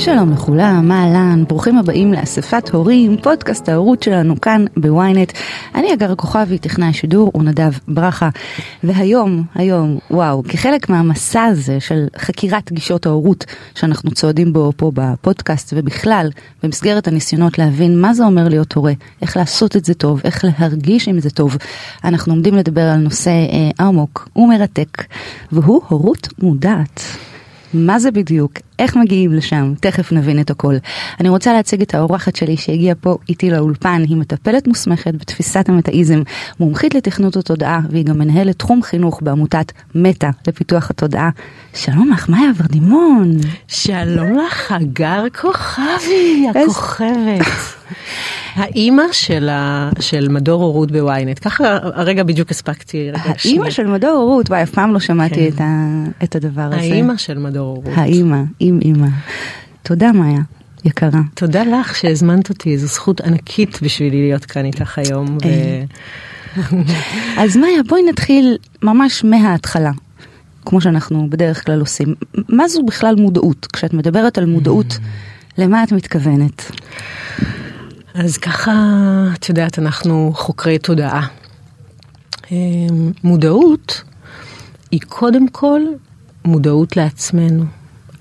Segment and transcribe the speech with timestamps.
[0.00, 5.32] שלום לכולם, מה אהלן, ברוכים הבאים לאספת הורים, פודקאסט ההורות שלנו כאן בוויינט.
[5.74, 8.28] אני אגר כוכבי, טכנאי השידור ונדב ברכה,
[8.84, 15.72] והיום, היום, וואו, כחלק מהמסע הזה של חקירת גישות ההורות שאנחנו צועדים בו פה בפודקאסט
[15.76, 16.30] ובכלל,
[16.62, 18.92] במסגרת הניסיונות להבין מה זה אומר להיות הורה,
[19.22, 21.56] איך לעשות את זה טוב, איך להרגיש עם זה טוב,
[22.04, 25.04] אנחנו עומדים לדבר על נושא אה, עמוק ומרתק,
[25.52, 27.02] והוא הורות מודעת.
[27.74, 30.74] מה זה בדיוק, איך מגיעים לשם, תכף נבין את הכל.
[31.20, 36.22] אני רוצה להציג את האורחת שלי שהגיעה פה איתי לאולפן, היא מטפלת מוסמכת בתפיסת המטאיזם,
[36.60, 41.30] מומחית לתכנות התודעה, והיא גם מנהלת תחום חינוך בעמותת מטא לפיתוח התודעה.
[41.74, 43.36] שלום לך, מאיה ורדימון.
[43.68, 47.46] שלום לך, הגר כוכבי, הכוכבת.
[48.54, 49.90] האימא של, ה...
[50.00, 53.10] של מדור הורות בוויינט, ככה הרגע בדיוק הספקתי.
[53.14, 55.48] האימא של מדור הורות, וואי, אף פעם לא שמעתי כן.
[55.54, 56.24] את, ה...
[56.24, 56.76] את הדבר הזה.
[56.76, 57.92] האימא של מדור הורות.
[57.94, 59.08] האימא, עם אימא.
[59.82, 60.40] תודה מאיה.
[60.84, 61.20] יקרה.
[61.34, 65.38] תודה לך שהזמנת אותי, זו זכות ענקית בשבילי להיות כאן איתך היום.
[65.44, 65.48] ו...
[67.42, 69.90] אז מאיה, בואי נתחיל ממש מההתחלה,
[70.66, 72.14] כמו שאנחנו בדרך כלל עושים.
[72.48, 73.66] מה זו בכלל מודעות?
[73.72, 74.98] כשאת מדברת על מודעות,
[75.58, 76.70] למה את מתכוונת?
[78.14, 78.72] אז ככה,
[79.34, 81.26] את יודעת, אנחנו חוקרי תודעה.
[82.52, 84.02] אמ, מודעות
[84.90, 85.80] היא קודם כל
[86.44, 87.64] מודעות לעצמנו.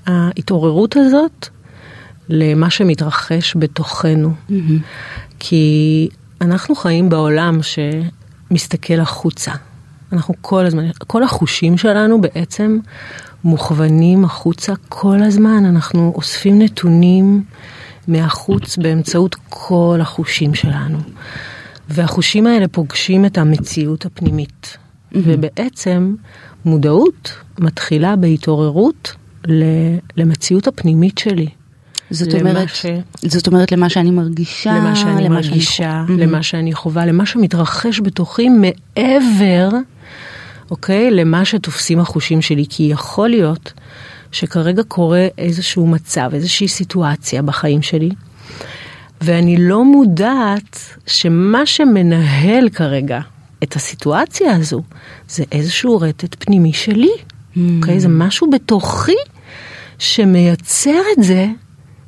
[0.09, 1.47] ההתעוררות הזאת
[2.29, 4.31] למה שמתרחש בתוכנו.
[4.49, 4.53] Mm-hmm.
[5.39, 6.09] כי
[6.41, 9.51] אנחנו חיים בעולם שמסתכל החוצה.
[10.13, 12.79] אנחנו כל הזמן, כל החושים שלנו בעצם
[13.43, 15.65] מוכוונים החוצה כל הזמן.
[15.65, 17.43] אנחנו אוספים נתונים.
[18.09, 20.97] מהחוץ באמצעות כל החושים שלנו.
[21.89, 24.77] והחושים האלה פוגשים את המציאות הפנימית.
[24.77, 25.17] Mm-hmm.
[25.25, 26.15] ובעצם
[26.65, 29.15] מודעות מתחילה בהתעוררות
[30.17, 31.47] למציאות הפנימית שלי.
[32.11, 32.85] זאת אומרת, ש...
[33.25, 36.17] זאת אומרת למה שאני מרגישה, למה שאני למה מרגישה, שאני...
[36.17, 36.27] Mm-hmm.
[36.27, 39.69] למה שאני חווה, למה שמתרחש בתוכי מעבר,
[40.71, 43.73] אוקיי, למה שתופסים החושים שלי, כי יכול להיות
[44.31, 48.09] שכרגע קורה איזשהו מצב, איזושהי סיטואציה בחיים שלי,
[49.21, 53.19] ואני לא מודעת שמה שמנהל כרגע
[53.63, 54.81] את הסיטואציה הזו,
[55.29, 57.11] זה איזשהו רטט פנימי שלי.
[57.49, 57.93] אוקיי?
[57.95, 57.97] Mm.
[57.97, 57.99] Okay?
[57.99, 59.15] זה משהו בתוכי
[59.99, 61.47] שמייצר את זה,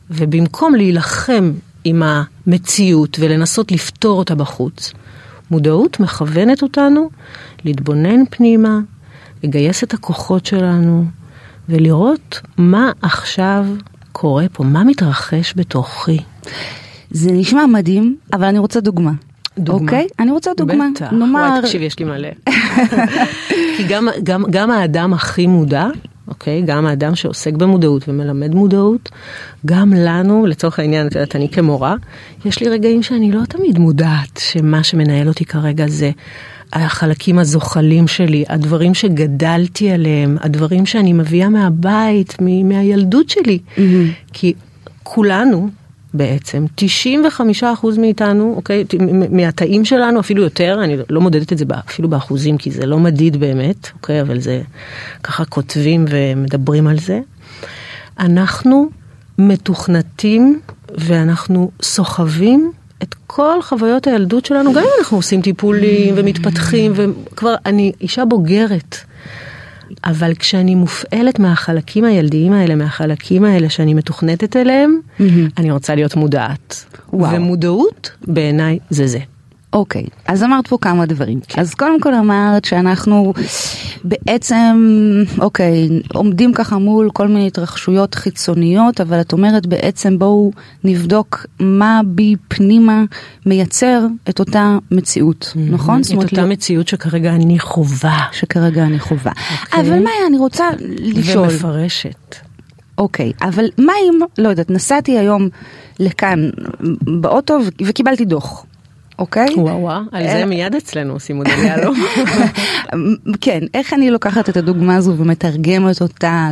[0.09, 1.51] ובמקום להילחם
[1.83, 4.93] עם המציאות ולנסות לפתור אותה בחוץ,
[5.51, 7.09] מודעות מכוונת אותנו
[7.65, 8.79] להתבונן פנימה,
[9.43, 11.05] לגייס את הכוחות שלנו,
[11.69, 13.65] ולראות מה עכשיו
[14.11, 16.17] קורה פה, מה מתרחש בתוכי.
[17.11, 19.11] זה נשמע מדהים, אבל אני רוצה דוגמה.
[19.57, 19.81] דוגמה?
[19.81, 20.07] אוקיי?
[20.19, 20.87] אני רוצה דוגמה.
[20.95, 21.11] בטח.
[21.13, 21.39] נאמר...
[21.39, 22.29] וואי, תקשיב, יש לי מלא.
[23.77, 25.87] כי גם, גם, גם האדם הכי מודע,
[26.31, 26.61] אוקיי?
[26.61, 29.09] גם האדם שעוסק במודעות ומלמד מודעות,
[29.65, 31.95] גם לנו, לצורך העניין, את יודעת, אני כמורה,
[32.45, 36.11] יש לי רגעים שאני לא תמיד מודעת שמה שמנהל אותי כרגע זה
[36.73, 43.59] החלקים הזוחלים שלי, הדברים שגדלתי עליהם, הדברים שאני מביאה מהבית, מהילדות שלי.
[43.75, 43.79] Mm-hmm.
[44.33, 44.53] כי
[45.03, 45.69] כולנו,
[46.13, 46.65] בעצם,
[47.61, 47.63] 95%
[47.99, 48.83] מאיתנו, אוקיי,
[49.29, 53.37] מהתאים שלנו, אפילו יותר, אני לא מודדת את זה אפילו באחוזים, כי זה לא מדיד
[53.37, 54.61] באמת, אוקיי, אבל זה
[55.23, 57.19] ככה כותבים ומדברים על זה.
[58.19, 58.89] אנחנו
[59.37, 60.59] מתוכנתים
[60.97, 62.71] ואנחנו סוחבים
[63.03, 68.97] את כל חוויות הילדות שלנו, גם אם אנחנו עושים טיפולים ומתפתחים, וכבר אני אישה בוגרת.
[70.03, 75.23] אבל כשאני מופעלת מהחלקים הילדיים האלה, מהחלקים האלה שאני מתוכנתת אליהם, mm-hmm.
[75.57, 76.85] אני רוצה להיות מודעת.
[77.13, 77.35] וואו.
[77.35, 79.19] ומודעות בעיניי זה זה.
[79.73, 81.39] אוקיי, okay, אז אמרת פה כמה דברים.
[81.47, 81.61] כן.
[81.61, 83.33] אז קודם כל אמרת שאנחנו
[84.03, 84.75] בעצם,
[85.39, 90.51] אוקיי, okay, עומדים ככה מול כל מיני התרחשויות חיצוניות, אבל את אומרת בעצם בואו
[90.83, 93.03] נבדוק מה בי פנימה
[93.45, 95.59] מייצר את אותה מציאות, mm-hmm.
[95.71, 96.01] נכון?
[96.01, 96.47] את אותה לא...
[96.47, 98.19] מציאות שכרגע אני חווה.
[98.31, 99.31] שכרגע אני חווה.
[99.31, 99.65] Okay.
[99.65, 99.81] אוקיי.
[99.81, 100.65] אבל מה אני רוצה
[100.99, 101.47] לשאול.
[101.49, 102.35] ומפרשת.
[102.97, 105.49] אוקיי, okay, אבל מה אם, לא יודעת, נסעתי היום
[105.99, 106.49] לכאן
[107.21, 108.65] באוטו וקיבלתי דוח.
[109.19, 109.55] אוקיי?
[109.57, 111.95] וואו וואו, על זה אה, מיד אצלנו עושים מודל יהלום.
[113.41, 116.49] כן, איך אני לוקחת את הדוגמה הזו ומתרגמת אותה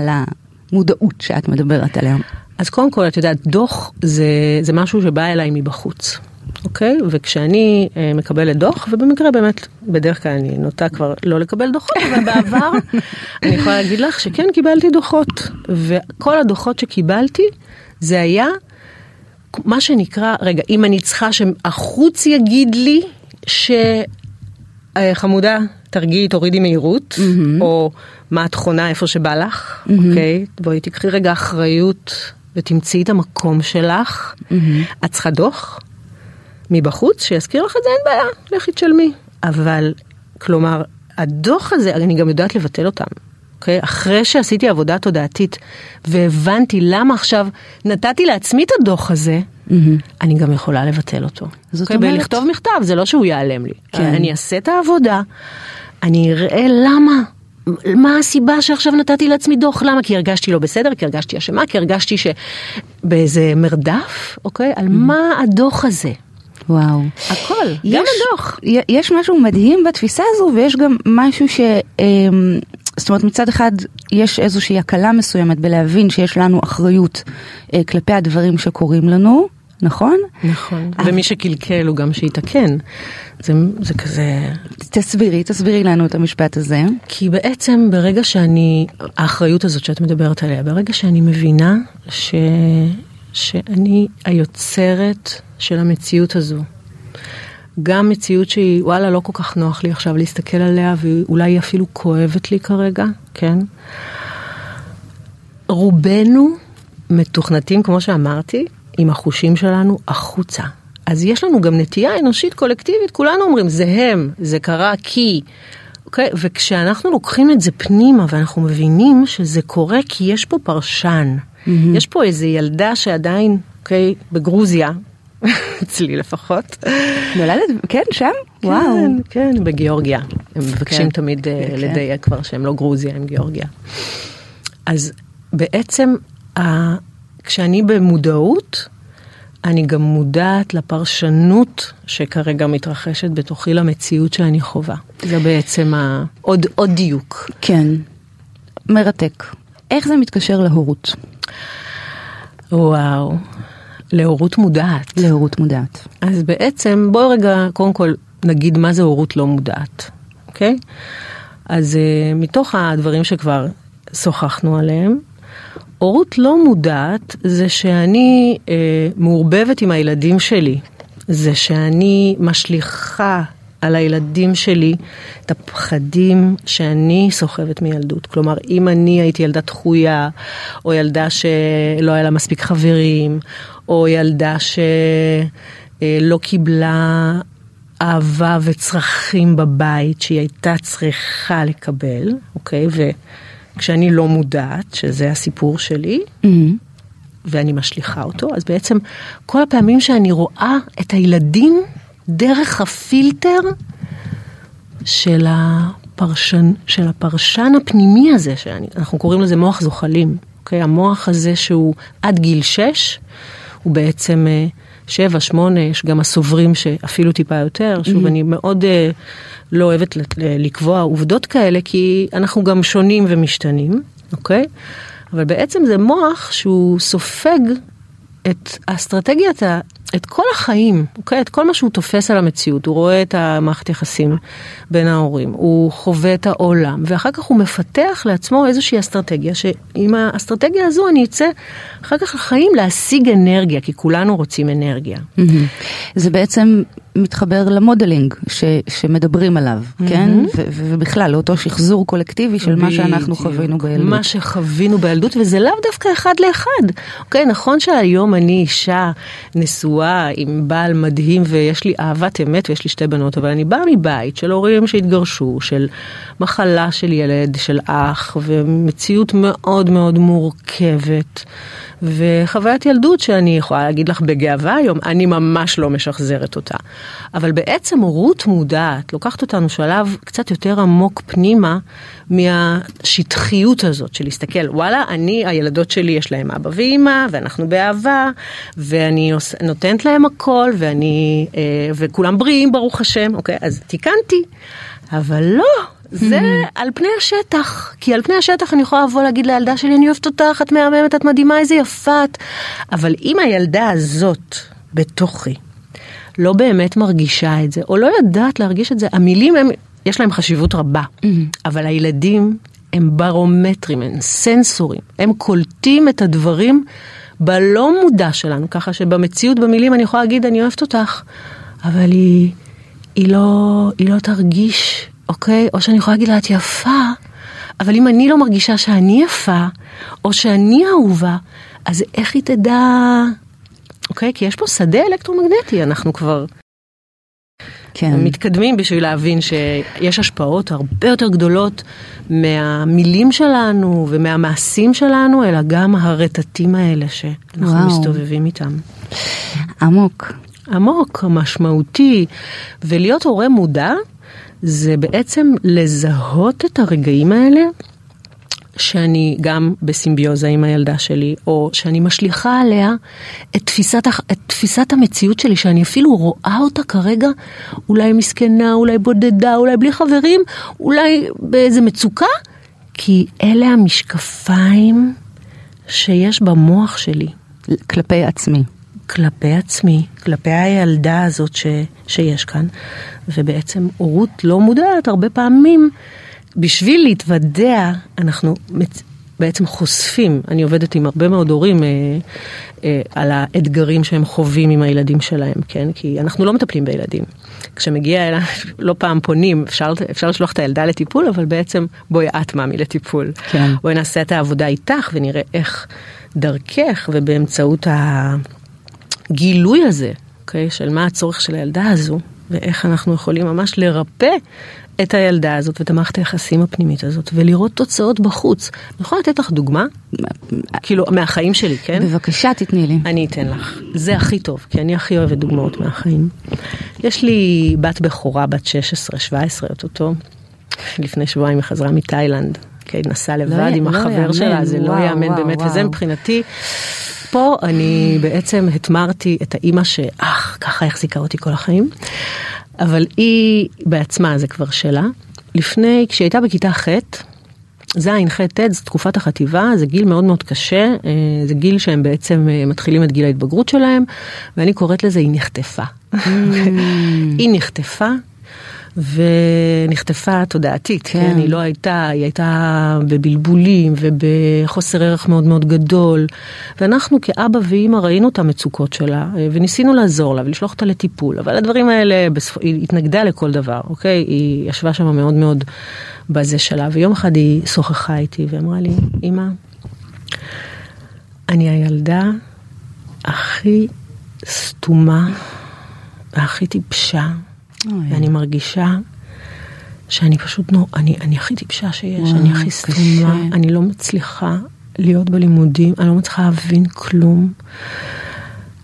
[0.72, 2.16] למודעות שאת מדברת עליה?
[2.58, 4.26] אז קודם כל, את יודעת, דוח זה,
[4.62, 6.20] זה משהו שבא אליי מבחוץ.
[6.66, 6.98] אוקיי?
[7.10, 12.24] וכשאני אה, מקבלת דוח, ובמקרה באמת, בדרך כלל אני נוטה כבר לא לקבל דוחות, אבל
[12.26, 12.72] בעבר
[13.44, 15.50] אני יכולה להגיד לך שכן קיבלתי דוחות.
[15.70, 17.44] וכל הדוחות שקיבלתי,
[18.00, 18.48] זה היה
[19.66, 23.02] מה שנקרא, רגע, אם אני צריכה שהחוץ יגיד לי
[24.98, 25.58] שחמודה,
[25.90, 27.62] תרגיעי, תורידי מהירות, mm-hmm.
[27.62, 27.92] או
[28.32, 29.92] מה את חונה איפה שבא לך, mm-hmm.
[29.92, 30.46] אוקיי?
[30.62, 34.34] בואי תקחי רגע אחריות ותמצאי את המקום שלך.
[34.42, 35.06] Mm-hmm.
[35.06, 35.80] את צריכה דוח
[36.72, 39.12] מבחוץ שיזכיר לך את זה, אין בעיה, לכי תשלמי.
[39.44, 39.94] אבל,
[40.38, 40.84] כלומר,
[41.18, 43.06] הדוח הזה, אני גם יודעת לבטל אותם.
[43.60, 43.80] אוקיי?
[43.80, 43.84] Okay?
[43.84, 45.58] אחרי שעשיתי עבודה תודעתית
[46.08, 47.48] והבנתי למה עכשיו
[47.86, 49.40] נתתי לעצמי את הדוח הזה,
[49.70, 49.74] mm-hmm.
[50.22, 51.46] אני גם יכולה לבטל אותו.
[51.72, 51.94] זאת okay?
[51.94, 51.96] אוקיי?
[51.96, 52.14] אומרת...
[52.14, 53.74] ולכתוב מכתב, זה לא שהוא ייעלם לי.
[53.92, 54.04] כן.
[54.04, 55.22] אני אעשה את העבודה,
[56.04, 57.24] אני אראה למה.
[57.96, 59.84] מה הסיבה שעכשיו נתתי לעצמי דוח?
[59.84, 60.04] למה?
[60.04, 64.74] כי הרגשתי לא בסדר, כי הרגשתי אשמה, כי הרגשתי שבאיזה מרדף, אוקיי?
[64.76, 64.90] על mm-hmm.
[64.90, 66.12] מה הדוח הזה?
[66.70, 67.02] וואו.
[67.30, 68.60] הכל, יש, גם הדוח.
[68.90, 71.60] יש משהו מדהים בתפיסה הזו ויש גם משהו ש...
[72.00, 72.60] אמ,
[73.00, 73.72] זאת אומרת מצד אחד
[74.12, 77.24] יש איזושהי הקלה מסוימת בלהבין שיש לנו אחריות
[77.74, 79.48] אה, כלפי הדברים שקורים לנו,
[79.82, 80.18] נכון?
[80.44, 81.10] נכון, אבל...
[81.10, 82.78] ומי שקלקל הוא גם שיתקן.
[83.44, 84.54] זה, זה כזה...
[84.90, 86.84] תסבירי, תסבירי לנו את המשפט הזה.
[87.08, 88.88] כי בעצם ברגע שאני,
[89.18, 91.78] האחריות הזאת שאת מדברת עליה, ברגע שאני מבינה
[92.10, 92.36] ש,
[93.34, 96.64] שאני היוצרת של המציאות הזו,
[97.84, 101.86] גם מציאות שהיא, וואלה, לא כל כך נוח לי עכשיו להסתכל עליה, ואולי היא אפילו
[101.94, 103.60] כואבת לי כרגע, כן?
[105.68, 106.50] רובנו
[107.10, 108.66] מתוכנתים, כמו שאמרתי,
[108.98, 110.64] עם החושים שלנו החוצה.
[111.06, 115.42] אז יש לנו גם נטייה אנושית קולקטיבית, כולנו אומרים, זה הם, זה קרה כי.
[116.06, 116.30] אוקיי?
[116.34, 121.38] וכשאנחנו לוקחים את זה פנימה ואנחנו מבינים שזה קורה כי יש פה פרשן.
[121.38, 121.70] Mm-hmm.
[121.94, 124.92] יש פה איזה ילדה שעדיין, אוקיי, בגרוזיה,
[125.84, 126.78] אצלי לפחות.
[127.36, 128.26] נולדת, כן, שם?
[128.62, 129.08] כן, וואו.
[129.30, 130.20] כן, בגיאורגיה.
[130.56, 131.10] הם מבקשים כן.
[131.10, 131.76] תמיד אה, כן.
[131.78, 133.66] לדייק כבר שהם לא גרוזיה, הם גיאורגיה.
[134.86, 135.12] אז
[135.54, 136.16] בעצם,
[137.44, 138.88] כשאני במודעות,
[139.64, 144.96] אני גם מודעת לפרשנות שכרגע מתרחשת בתוכי למציאות שאני חווה.
[145.22, 145.94] זה בעצם
[146.76, 147.52] עוד דיוק.
[147.62, 147.88] כן,
[148.90, 149.44] מרתק.
[149.92, 151.16] איך זה מתקשר להורות?
[152.72, 153.34] וואו,
[154.12, 155.18] להורות מודעת.
[155.18, 156.08] להורות מודעת.
[156.22, 158.14] אז בעצם בואי רגע קודם כל
[158.46, 160.12] נגיד מה זה הורות לא מודעת,
[160.48, 160.78] אוקיי?
[161.70, 163.68] אז uh, מתוך הדברים שכבר
[164.14, 165.20] שוחחנו עליהם,
[165.98, 168.70] הורות לא מודעת זה שאני uh,
[169.16, 170.80] מעורבבת עם הילדים שלי,
[171.28, 173.44] זה שאני משליכה
[173.82, 174.96] על הילדים שלי
[175.46, 178.26] את הפחדים שאני סוחבת מילדות.
[178.28, 180.30] כלומר, אם אני הייתי ילדה דחויה,
[180.86, 183.40] או ילדה שלא היה לה מספיק חברים,
[183.90, 187.34] או ילדה שלא קיבלה
[188.02, 192.88] אהבה וצרכים בבית שהיא הייתה צריכה לקבל, אוקיי?
[193.76, 196.48] וכשאני לא מודעת, שזה הסיפור שלי, mm-hmm.
[197.46, 198.98] ואני משליכה אותו, אז בעצם
[199.46, 201.82] כל הפעמים שאני רואה את הילדים
[202.30, 203.60] דרך הפילטר
[205.06, 210.82] של הפרשן, של הפרשן הפנימי הזה, שאנחנו קוראים לזה מוח זוחלים, אוקיי?
[210.82, 213.20] המוח הזה שהוא עד גיל 6,
[213.84, 214.68] הוא בעצם אה,
[215.08, 218.02] שבע, שמונה, יש גם הסוברים שאפילו טיפה יותר.
[218.04, 218.28] שוב, mm-hmm.
[218.28, 219.14] אני מאוד uh,
[219.72, 224.02] לא אוהבת לקבוע עובדות כאלה, כי אנחנו גם שונים ומשתנים,
[224.34, 224.66] אוקיי?
[225.34, 227.60] אבל בעצם זה מוח שהוא סופג
[228.48, 229.62] את אסטרטגיית
[230.16, 231.42] את כל החיים, אוקיי?
[231.42, 234.38] את כל מה שהוא תופס על המציאות, הוא רואה את המערכת יחסים
[234.92, 240.86] בין ההורים, הוא חווה את העולם, ואחר כך הוא מפתח לעצמו איזושהי אסטרטגיה, שעם האסטרטגיה
[240.86, 241.46] הזו אני אצא
[242.02, 245.18] אחר כך לחיים להשיג אנרגיה, כי כולנו רוצים אנרגיה.
[246.16, 246.84] זה בעצם
[247.16, 250.10] מתחבר למודלינג ש, שמדברים עליו, mm-hmm.
[250.10, 250.30] כן?
[250.56, 254.06] ו, ובכלל, לאותו שחזור קולקטיבי של מה שאנחנו חווינו בילדות.
[254.06, 256.94] מה שחווינו בילדות, וזה לאו דווקא אחד לאחד.
[257.20, 259.12] אוקיי, נכון שהיום אני אישה
[259.56, 263.82] נשואה עם בעל מדהים ויש לי אהבת אמת ויש לי שתי בנות, אבל אני באה
[263.92, 265.88] מבית של הורים שהתגרשו, של
[266.40, 271.46] מחלה של ילד, של אח, ומציאות מאוד מאוד מורכבת.
[272.04, 276.78] וחוויית ילדות שאני יכולה להגיד לך בגאווה היום, אני ממש לא משחזרת אותה.
[277.34, 281.78] אבל בעצם הורות מודעת לוקחת אותנו שלב קצת יותר עמוק פנימה
[282.30, 288.30] מהשטחיות הזאת של להסתכל, וואלה, אני, הילדות שלי יש להם אבא ואימא, ואנחנו באהבה,
[288.78, 289.32] ואני
[289.64, 291.62] נותנת להם הכל, ואני, אה,
[291.96, 294.44] וכולם בריאים ברוך השם, אוקיי, אז תיקנתי.
[295.12, 295.66] אבל לא,
[296.12, 296.72] זה mm-hmm.
[296.76, 300.26] על פני השטח, כי על פני השטח אני יכולה לבוא להגיד לילדה שלי, אני אוהבת
[300.26, 302.38] אותך, את מהממת, את מדהימה, איזה יפה את.
[302.92, 304.56] אבל אם הילדה הזאת
[304.94, 305.56] בתוכי
[306.40, 309.70] לא באמת מרגישה את זה, או לא יודעת להרגיש את זה, המילים הם,
[310.06, 311.28] יש להם חשיבות רבה, mm-hmm.
[311.66, 312.58] אבל הילדים
[312.94, 316.86] הם ברומטרים, הם סנסורים, הם קולטים את הדברים
[317.40, 321.22] בלא מודע שלנו, ככה שבמציאות במילים אני יכולה להגיד אני אוהבת אותך,
[321.84, 322.52] אבל היא,
[323.16, 325.68] היא, לא, היא לא תרגיש, אוקיי?
[325.74, 327.00] או שאני יכולה להגיד לה את יפה,
[327.80, 329.66] אבל אם אני לא מרגישה שאני יפה,
[330.26, 331.38] או שאני אהובה,
[331.86, 332.82] אז איך היא תדע,
[334.10, 334.32] אוקיי?
[334.34, 336.46] כי יש פה שדה אלקטרומגנטי, אנחנו כבר...
[337.94, 338.24] כן.
[338.24, 341.84] מתקדמים בשביל להבין שיש השפעות הרבה יותר גדולות
[342.30, 347.88] מהמילים שלנו ומהמעשים שלנו, אלא גם הרטטים האלה שאנחנו וואו.
[347.88, 348.78] מסתובבים איתם.
[349.82, 350.34] עמוק.
[350.72, 352.26] עמוק, משמעותי,
[352.84, 353.94] ולהיות הורה מודע
[354.62, 357.62] זה בעצם לזהות את הרגעים האלה
[358.80, 362.92] שאני גם בסימביוזה עם הילדה שלי, או שאני משליכה עליה
[363.56, 367.28] את תפיסת, את תפיסת המציאות שלי, שאני אפילו רואה אותה כרגע
[367.90, 370.42] אולי מסכנה, אולי בודדה, אולי בלי חברים,
[370.80, 372.26] אולי באיזה מצוקה,
[372.94, 375.14] כי אלה המשקפיים
[375.88, 377.28] שיש במוח שלי.
[377.90, 378.64] כלפי עצמי.
[379.10, 381.68] כלפי עצמי, כלפי הילדה הזאת ש,
[382.08, 382.68] שיש כאן,
[383.38, 385.90] ובעצם הורות לא מודעת הרבה פעמים.
[386.56, 388.56] בשביל להתוודע, אנחנו
[389.40, 391.88] בעצם חושפים, אני עובדת עם הרבה מאוד הורים אה,
[392.84, 395.92] אה, על האתגרים שהם חווים עם הילדים שלהם, כן?
[395.96, 397.24] כי אנחנו לא מטפלים בילדים.
[397.76, 398.42] כשמגיע אליי,
[398.80, 403.32] לא פעם פונים, אפשר, אפשר לשלוח את הילדה לטיפול, אבל בעצם בואי את מאמי לטיפול.
[403.52, 403.72] כן.
[403.82, 405.88] בואי נעשה את העבודה איתך ונראה איך
[406.36, 407.88] דרכך ובאמצעות
[409.30, 410.70] הגילוי הזה, אוקיי?
[410.70, 412.20] של מה הצורך של הילדה הזו,
[412.52, 414.36] ואיך אנחנו יכולים ממש לרפא
[415.02, 418.70] את הילדה הזאת ואת המערכת היחסים הפנימית הזאת ולראות תוצאות בחוץ.
[418.74, 419.86] אני יכולה לתת לך דוגמה?
[420.82, 422.00] כאילו, מהחיים שלי, כן?
[422.04, 423.00] בבקשה, תתני לי.
[423.06, 423.80] אני אתן לך.
[423.94, 426.30] זה הכי טוב, כי אני הכי אוהבת דוגמאות מהחיים.
[427.04, 428.70] יש לי בת בכורה, בת 16-17,
[429.70, 430.14] אוטוטו.
[431.00, 432.58] לפני שבועיים היא חזרה מתאילנד.
[432.86, 435.36] כי היא נסעה לבד לא עם לא החבר יאמן, שלה, זה לא וואו, לא יאמן
[435.36, 435.70] באמת, וואו.
[435.70, 436.44] וזה מבחינתי.
[437.32, 441.90] פה אני בעצם התמרתי את האימא שאך, ככה החזיקה אותי כל החיים.
[442.80, 445.04] אבל היא בעצמה, זה כבר שלה.
[445.56, 446.88] לפני, כשהיא הייתה בכיתה ח',
[447.98, 452.04] ז', ח', ט', זו תקופת החטיבה, זה גיל מאוד מאוד קשה, אה, זה גיל שהם
[452.04, 454.04] בעצם אה, מתחילים את גיל ההתבגרות שלהם,
[454.58, 455.84] ואני קוראת לזה היא נחטפה.
[456.14, 456.18] Mm.
[457.40, 458.10] היא נחטפה,
[458.98, 461.20] ונחטפה תודעתית, כן.
[461.20, 466.28] כן, היא לא הייתה, היא הייתה בבלבולים ובחוסר ערך מאוד מאוד גדול,
[466.82, 471.90] ואנחנו כאבא ואימא ראינו את המצוקות שלה, וניסינו לעזור לה ולשלוח אותה לטיפול, אבל הדברים
[471.90, 472.58] האלה, בספ...
[472.58, 474.26] היא התנגדה לכל דבר, אוקיי?
[474.28, 475.64] היא ישבה שם מאוד מאוד
[476.30, 478.94] בזה שלה, ויום אחד היא שוחחה איתי ואמרה לי,
[479.24, 479.44] אמא,
[481.50, 482.24] אני הילדה
[483.26, 483.88] הכי
[484.46, 485.28] סתומה
[486.34, 487.28] והכי טיפשה
[487.86, 488.98] ואני מרגישה
[490.10, 494.58] שאני פשוט, נו, אני, אני הכי טיפשה שיש, וואו, אני הכי סתומה, אני לא מצליחה
[495.00, 497.54] להיות בלימודים, אני לא מצליחה להבין כלום.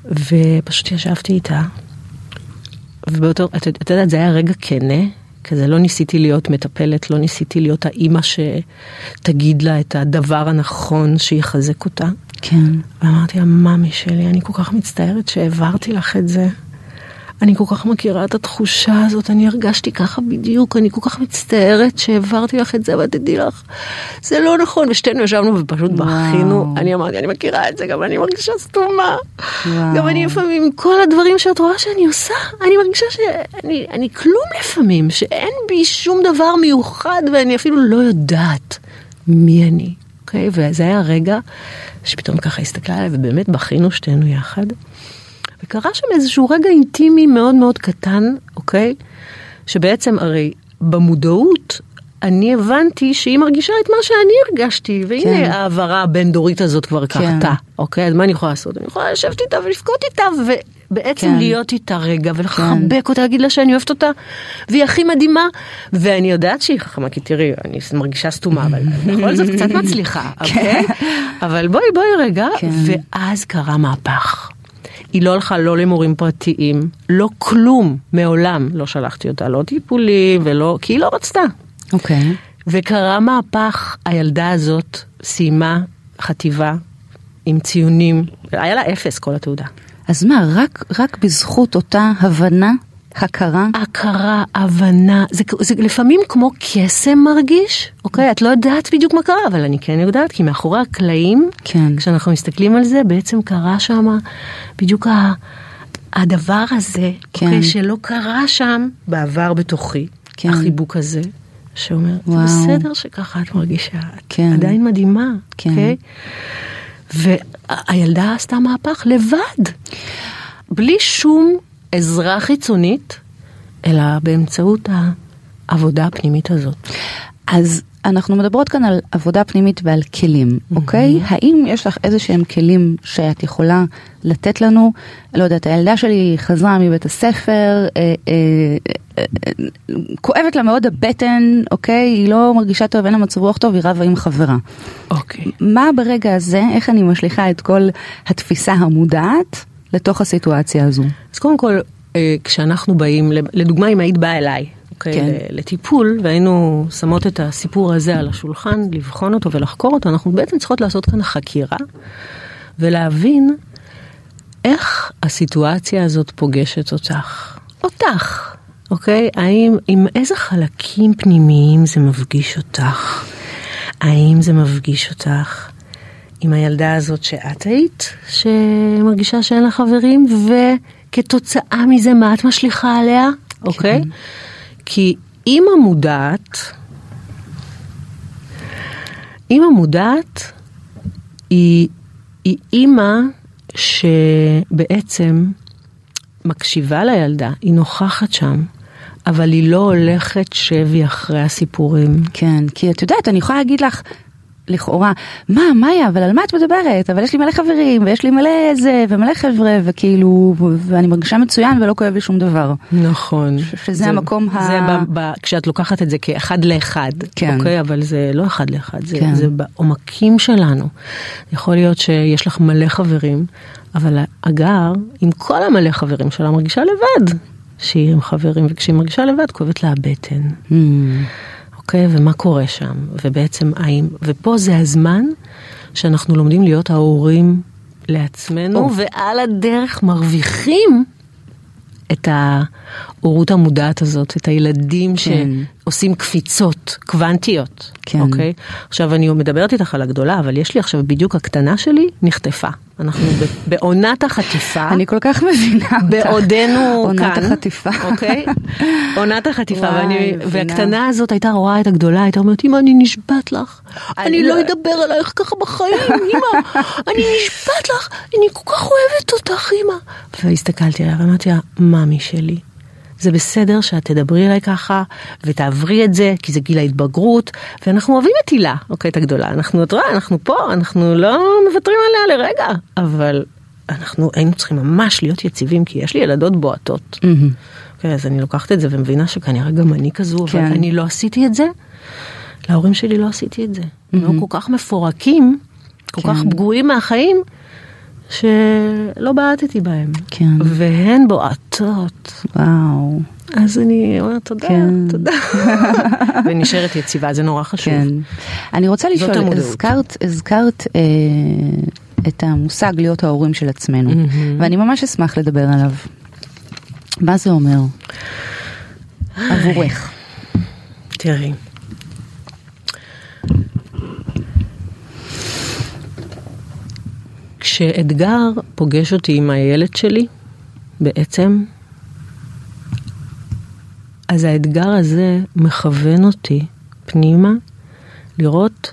[0.06, 1.62] ופשוט ישבתי איתה,
[3.10, 5.04] ובאותו, את, את יודעת, זה היה רגע כנה,
[5.44, 11.86] כזה לא ניסיתי להיות מטפלת, לא ניסיתי להיות האימא שתגיד לה את הדבר הנכון שיחזק
[11.86, 12.10] אותה.
[12.42, 12.72] כן.
[13.02, 16.48] ואמרתי לה, ממי שלי, אני כל כך מצטערת שהעברתי לך את זה.
[17.42, 21.98] אני כל כך מכירה את התחושה הזאת, אני הרגשתי ככה בדיוק, אני כל כך מצטערת
[21.98, 23.64] שהעברתי לך את זה, אבל תדעי לך,
[24.22, 28.18] זה לא נכון, ושתינו ישבנו ופשוט בכינו, אני אמרתי, אני מכירה את זה, גם אני
[28.18, 29.18] מרגישה סתומה,
[29.66, 29.96] וואו.
[29.96, 34.46] גם אני לפעמים, עם כל הדברים שאת רואה שאני עושה, אני מרגישה שאני אני כלום
[34.60, 38.78] לפעמים, שאין בי שום דבר מיוחד, ואני אפילו לא יודעת
[39.28, 40.50] מי אני, אוקיי?
[40.52, 41.40] וזה היה רגע
[42.04, 44.66] שפתאום ככה הסתכלה עליי, ובאמת בכינו שתינו יחד.
[45.64, 48.96] וקרה שם איזשהו רגע אינטימי מאוד מאוד קטן, אוקיי?
[49.68, 51.82] שבעצם הרי במודעות
[52.24, 55.52] אני הבנתי שהיא מרגישה את מה שאני הרגשתי, והנה כן.
[55.52, 57.20] ההעברה הבין-דורית הזאת כבר כן.
[57.20, 58.08] קרתה, אוקיי?
[58.08, 58.78] אז מה אני יכולה לעשות?
[58.78, 60.24] אני יכולה לשבת איתה ולבכות איתה,
[60.92, 61.38] ובעצם כן.
[61.38, 63.00] להיות איתה רגע, ולחבק כן.
[63.10, 64.10] אותה, להגיד לה שאני אוהבת אותה,
[64.70, 65.48] והיא הכי מדהימה,
[65.94, 70.84] ואני יודעת שהיא חכמה, כי תראי, אני מרגישה סתומה, אבל בכל זאת קצת מצליחה, אוקיי?
[70.88, 70.94] כן.
[71.42, 72.70] אבל בואי, בואי רגע, כן.
[73.14, 74.55] ואז קרה מהפך.
[75.14, 80.78] היא לא הלכה לא למורים פרטיים, לא כלום, מעולם לא שלחתי אותה, לא טיפולים ולא,
[80.82, 81.42] כי היא לא רצתה.
[81.94, 82.22] אוקיי.
[82.22, 82.36] Okay.
[82.68, 85.80] וקרה מהפך, הילדה הזאת סיימה
[86.22, 86.76] חטיבה
[87.46, 89.66] עם ציונים, היה לה אפס כל התעודה.
[90.08, 92.72] אז מה, רק, רק בזכות אותה הבנה
[93.16, 93.68] הכרה?
[93.74, 98.32] הכרה, הבנה, זה, זה לפעמים כמו קסם מרגיש, אוקיי?
[98.32, 101.96] את לא יודעת בדיוק מה קרה, אבל אני כן יודעת, כי מאחורי הקלעים, כן.
[101.96, 104.18] כשאנחנו מסתכלים על זה, בעצם קרה שם
[104.78, 105.34] בדיוק ה,
[106.14, 107.46] הדבר הזה, כן.
[107.46, 110.08] אוקיי, שלא קרה שם בעבר בתוכי,
[110.38, 110.50] כן.
[110.50, 111.22] החיבוק הזה,
[111.76, 112.48] שאומר, וואו.
[112.48, 114.54] זה בסדר שככה את מרגישה, את כן.
[114.54, 115.70] עדיין מדהימה, כן.
[115.70, 115.96] אוקיי?
[117.14, 119.72] והילדה עשתה מהפך לבד,
[120.70, 121.58] בלי שום
[121.96, 123.20] עזרה חיצונית,
[123.86, 124.90] אלא באמצעות
[125.70, 126.76] העבודה הפנימית הזאת.
[127.48, 131.20] אז אנחנו מדברות כאן על עבודה פנימית ועל כלים, אוקיי?
[131.26, 133.84] האם יש לך איזה שהם כלים שאת יכולה
[134.24, 134.94] לתת לנו?
[135.34, 138.34] לא יודעת, הילדה שלי חזרה מבית הספר, אה, אה,
[139.18, 139.54] אה, אה,
[140.22, 142.10] כואבת לה מאוד הבטן, אוקיי?
[142.10, 144.58] היא לא מרגישה טוב, אין לה מצב רוח טוב, היא רבה עם חברה.
[145.12, 145.46] אוקיי.
[145.60, 147.88] מה ברגע הזה, איך אני משליכה את כל
[148.28, 151.04] התפיסה המודעת לתוך הסיטואציה הזו?
[151.34, 151.80] אז קודם כל,
[152.16, 155.36] אה, כשאנחנו באים, לדוגמה אם היית באה אליי, אוקיי, כן.
[155.50, 160.82] לטיפול, והיינו שמות את הסיפור הזה על השולחן, לבחון אותו ולחקור אותו, אנחנו בעצם צריכות
[160.82, 161.78] לעשות כאן חקירה,
[162.80, 163.56] ולהבין
[164.66, 167.58] איך הסיטואציה הזאת פוגשת אותך.
[167.84, 168.56] אותך,
[168.92, 169.30] אוקיי?
[169.36, 173.26] האם, עם איזה חלקים פנימיים זה מפגיש אותך?
[174.02, 175.75] האם זה מפגיש אותך
[176.46, 180.28] עם הילדה הזאת שאת היית, שמרגישה שאין לה חברים,
[181.10, 183.30] וכתוצאה מזה מה את משליכה עליה,
[183.66, 184.02] אוקיי?
[184.86, 185.16] כי
[185.48, 186.58] אימא מודעת,
[189.50, 190.52] אימא מודעת
[191.50, 191.88] היא,
[192.44, 193.20] היא אימא
[193.76, 195.46] שבעצם
[196.46, 198.64] מקשיבה לילדה, היא נוכחת שם,
[199.28, 202.24] אבל היא לא הולכת שבי אחרי הסיפורים.
[202.34, 204.02] כן, כי את יודעת, אני יכולה להגיד לך,
[204.68, 205.12] לכאורה,
[205.50, 207.10] מה, מאיה, אבל על מה את מדברת?
[207.10, 211.82] אבל יש לי מלא חברים, ויש לי מלא זה, ומלא חבר'ה, וכאילו, ואני מרגישה מצוין
[211.84, 212.74] ולא כואב לי שום דבר.
[212.92, 213.58] נכון.
[213.86, 217.58] שזה המקום ה- זה ב, ב, כשאת לוקחת את זה כאחד לאחד, כן.
[217.58, 217.80] אוקיי?
[217.80, 219.36] אבל זה לא אחד לאחד, זה, כן.
[219.36, 220.88] זה בעומקים שלנו.
[221.54, 223.46] יכול להיות שיש לך מלא חברים,
[223.96, 227.34] אבל הגר, עם כל המלא חברים שלה, מרגישה לבד
[227.78, 230.42] שהיא עם חברים, וכשהיא מרגישה לבד, כואבת לה הבטן.
[230.70, 230.74] Hmm,
[231.86, 235.26] אוקיי, ומה קורה שם, ובעצם האם, ופה זה הזמן
[235.94, 237.62] שאנחנו לומדים להיות ההורים
[238.10, 238.90] לעצמנו, או.
[238.96, 241.06] ועל הדרך מרוויחים
[242.12, 245.50] את ההורות המודעת הזאת, את הילדים כן.
[245.86, 248.20] שעושים קפיצות קוונטיות, כן.
[248.22, 248.54] אוקיי?
[248.90, 252.68] עכשיו אני מדברת איתך על הגדולה, אבל יש לי עכשיו בדיוק הקטנה שלי נחטפה.
[253.00, 254.88] אנחנו ב- בעונת החטיפה.
[254.94, 256.06] אני כל כך מבינה אותך.
[256.10, 257.90] בעודנו עונת כאן, החטיפה.
[258.04, 258.46] אוקיי?
[259.18, 260.32] עונת החטיפה, וואי, ואני.
[260.46, 263.82] והקטנה הזאת הייתה רואה את הגדולה, הייתה אומרת, אמא, אני נשבעת לך,
[264.18, 266.62] אני לא- לא אדבר עלייך ככה בחיים, אמא,
[267.08, 269.94] אני נשבעת לך, אני כל כך אוהבת אותך, אמא.
[270.44, 272.58] והסתכלתי עליה ואמרתי לה, מאמי שלי.
[273.20, 275.04] זה בסדר שאת תדברי אליי ככה
[275.46, 277.52] ותעברי את זה כי זה גיל ההתבגרות
[277.88, 281.98] ואנחנו אוהבים את הילה, אוקיי, את הגדולה, אנחנו, את רואה, אנחנו פה, אנחנו לא מוותרים
[282.10, 283.46] עליה לרגע, אבל
[283.90, 287.20] אנחנו היינו צריכים ממש להיות יציבים כי יש לי ילדות בועטות.
[287.24, 287.50] מהמם.
[287.96, 290.66] אוקיי, אז אני לוקחת את זה ומבינה שכנראה גם אני כזו, אבל כן.
[290.66, 291.68] אני לא עשיתי את זה.
[292.70, 293.82] להורים שלי לא עשיתי את זה.
[294.14, 295.60] הם היו כל כך מפורקים,
[296.12, 296.50] כל כך כן.
[296.50, 297.42] פגועים מהחיים,
[298.30, 300.12] שלא בעטתי בהם.
[300.32, 300.62] כן.
[300.62, 302.44] והן בועטות.
[302.56, 303.20] וואו,
[303.54, 305.08] אז אני אומרת תודה, כן.
[305.10, 305.32] תודה.
[306.46, 307.94] ונשארת יציבה, זה נורא חשוב.
[307.94, 308.08] כן.
[308.74, 309.32] אני רוצה לשאול.
[309.58, 311.02] הזכרת, הזכרת אה,
[312.28, 314.12] את המושג להיות ההורים של עצמנו,
[314.60, 315.92] ואני ממש אשמח לדבר עליו.
[317.22, 317.80] מה זה אומר?
[319.50, 320.12] עבורך.
[321.10, 321.54] תראי.
[327.76, 330.28] כשאתגר פוגש אותי עם הילד שלי,
[331.00, 331.64] בעצם,
[334.28, 336.66] אז האתגר הזה מכוון אותי
[337.06, 337.52] פנימה
[338.40, 338.92] לראות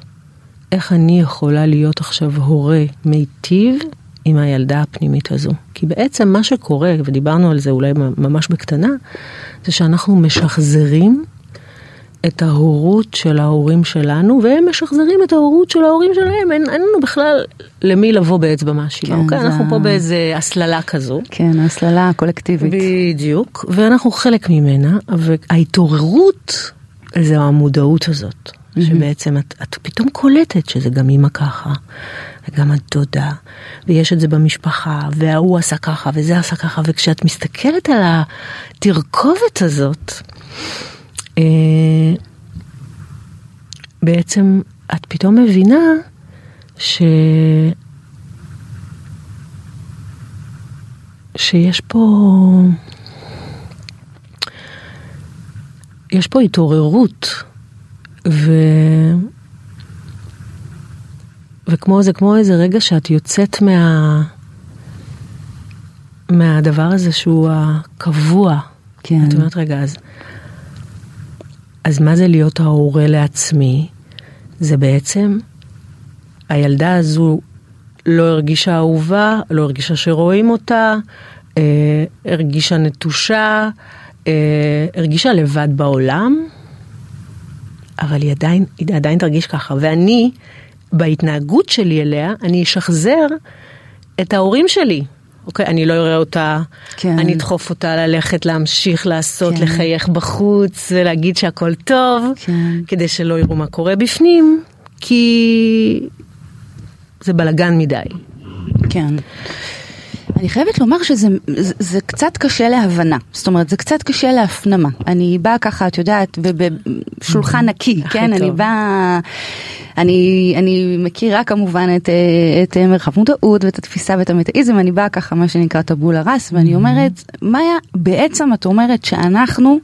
[0.73, 3.79] איך אני יכולה להיות עכשיו הורה מיטיב
[4.25, 5.51] עם הילדה הפנימית הזו.
[5.75, 8.89] כי בעצם מה שקורה, ודיברנו על זה אולי ממש בקטנה,
[9.65, 11.25] זה שאנחנו משחזרים
[12.27, 16.53] את ההורות של ההורים שלנו, והם משחזרים את ההורות של ההורים שלהם.
[16.53, 17.45] אין, אין לנו בכלל
[17.83, 19.41] למי לבוא באצבע מאשימה, כן, אוקיי?
[19.41, 21.21] זה אנחנו פה באיזה הסללה כזו.
[21.31, 22.73] כן, ההסללה הקולקטיבית.
[22.73, 26.73] בדיוק, ואנחנו חלק ממנה, וההתעוררות
[27.19, 31.73] זה המודעות הזאת, שבעצם את, את פתאום קולטת שזה גם אימא ככה,
[32.49, 33.31] וגם הדודה,
[33.89, 40.13] ויש את זה במשפחה, וההוא עשה ככה, וזה עשה ככה, וכשאת מסתכלת על התרכובת הזאת,
[41.39, 42.15] אה,
[44.03, 44.61] בעצם
[44.95, 45.85] את פתאום מבינה
[46.79, 47.03] ש...
[51.37, 52.63] שיש פה...
[56.13, 57.29] יש פה התעוררות,
[58.29, 58.53] ו...
[61.69, 64.23] וכמו זה, כמו איזה רגע שאת יוצאת מה...
[66.31, 68.61] מהדבר הזה שהוא הקבוע.
[69.03, 69.25] כן.
[69.29, 69.97] את אומרת, רגע, אז...
[71.85, 73.89] אז מה זה להיות ההורה לעצמי?
[74.61, 75.39] זה בעצם,
[76.49, 77.41] הילדה הזו
[78.07, 80.97] לא הרגישה אהובה, לא הרגישה שרואים אותה,
[81.59, 83.69] אה, הרגישה נטושה,
[84.27, 86.47] אה, הרגישה לבד בעולם,
[88.01, 89.75] אבל היא עדיין, היא עדיין תרגיש ככה.
[89.81, 90.31] ואני,
[90.93, 93.27] בהתנהגות שלי אליה, אני אשחזר
[94.21, 95.05] את ההורים שלי.
[95.47, 96.63] אוקיי, אני לא אראה אותה,
[96.97, 97.19] כן.
[97.19, 99.63] אני אדחוף אותה ללכת, להמשיך לעשות, כן.
[99.63, 102.81] לחייך בחוץ ולהגיד שהכל טוב, כן.
[102.87, 104.63] כדי שלא יראו מה קורה בפנים,
[105.01, 106.09] כי
[107.25, 108.03] זה בלגן מדי.
[108.91, 109.15] כן.
[110.41, 114.89] אני חייבת לומר שזה זה, זה קצת קשה להבנה, זאת אומרת זה קצת קשה להפנמה.
[115.07, 118.33] אני באה ככה, את יודעת, בשולחן נקי, הכי כן?
[118.33, 118.51] אני.
[118.51, 119.21] באה,
[119.99, 122.09] אני, אני מכירה כמובן את,
[122.63, 126.53] את אה, מרחב מודעות ואת התפיסה ואת המטאיזם, אני באה ככה מה שנקרא טבולה ראס,
[126.53, 129.81] ואני אומרת, מאיה, בעצם את אומרת שאנחנו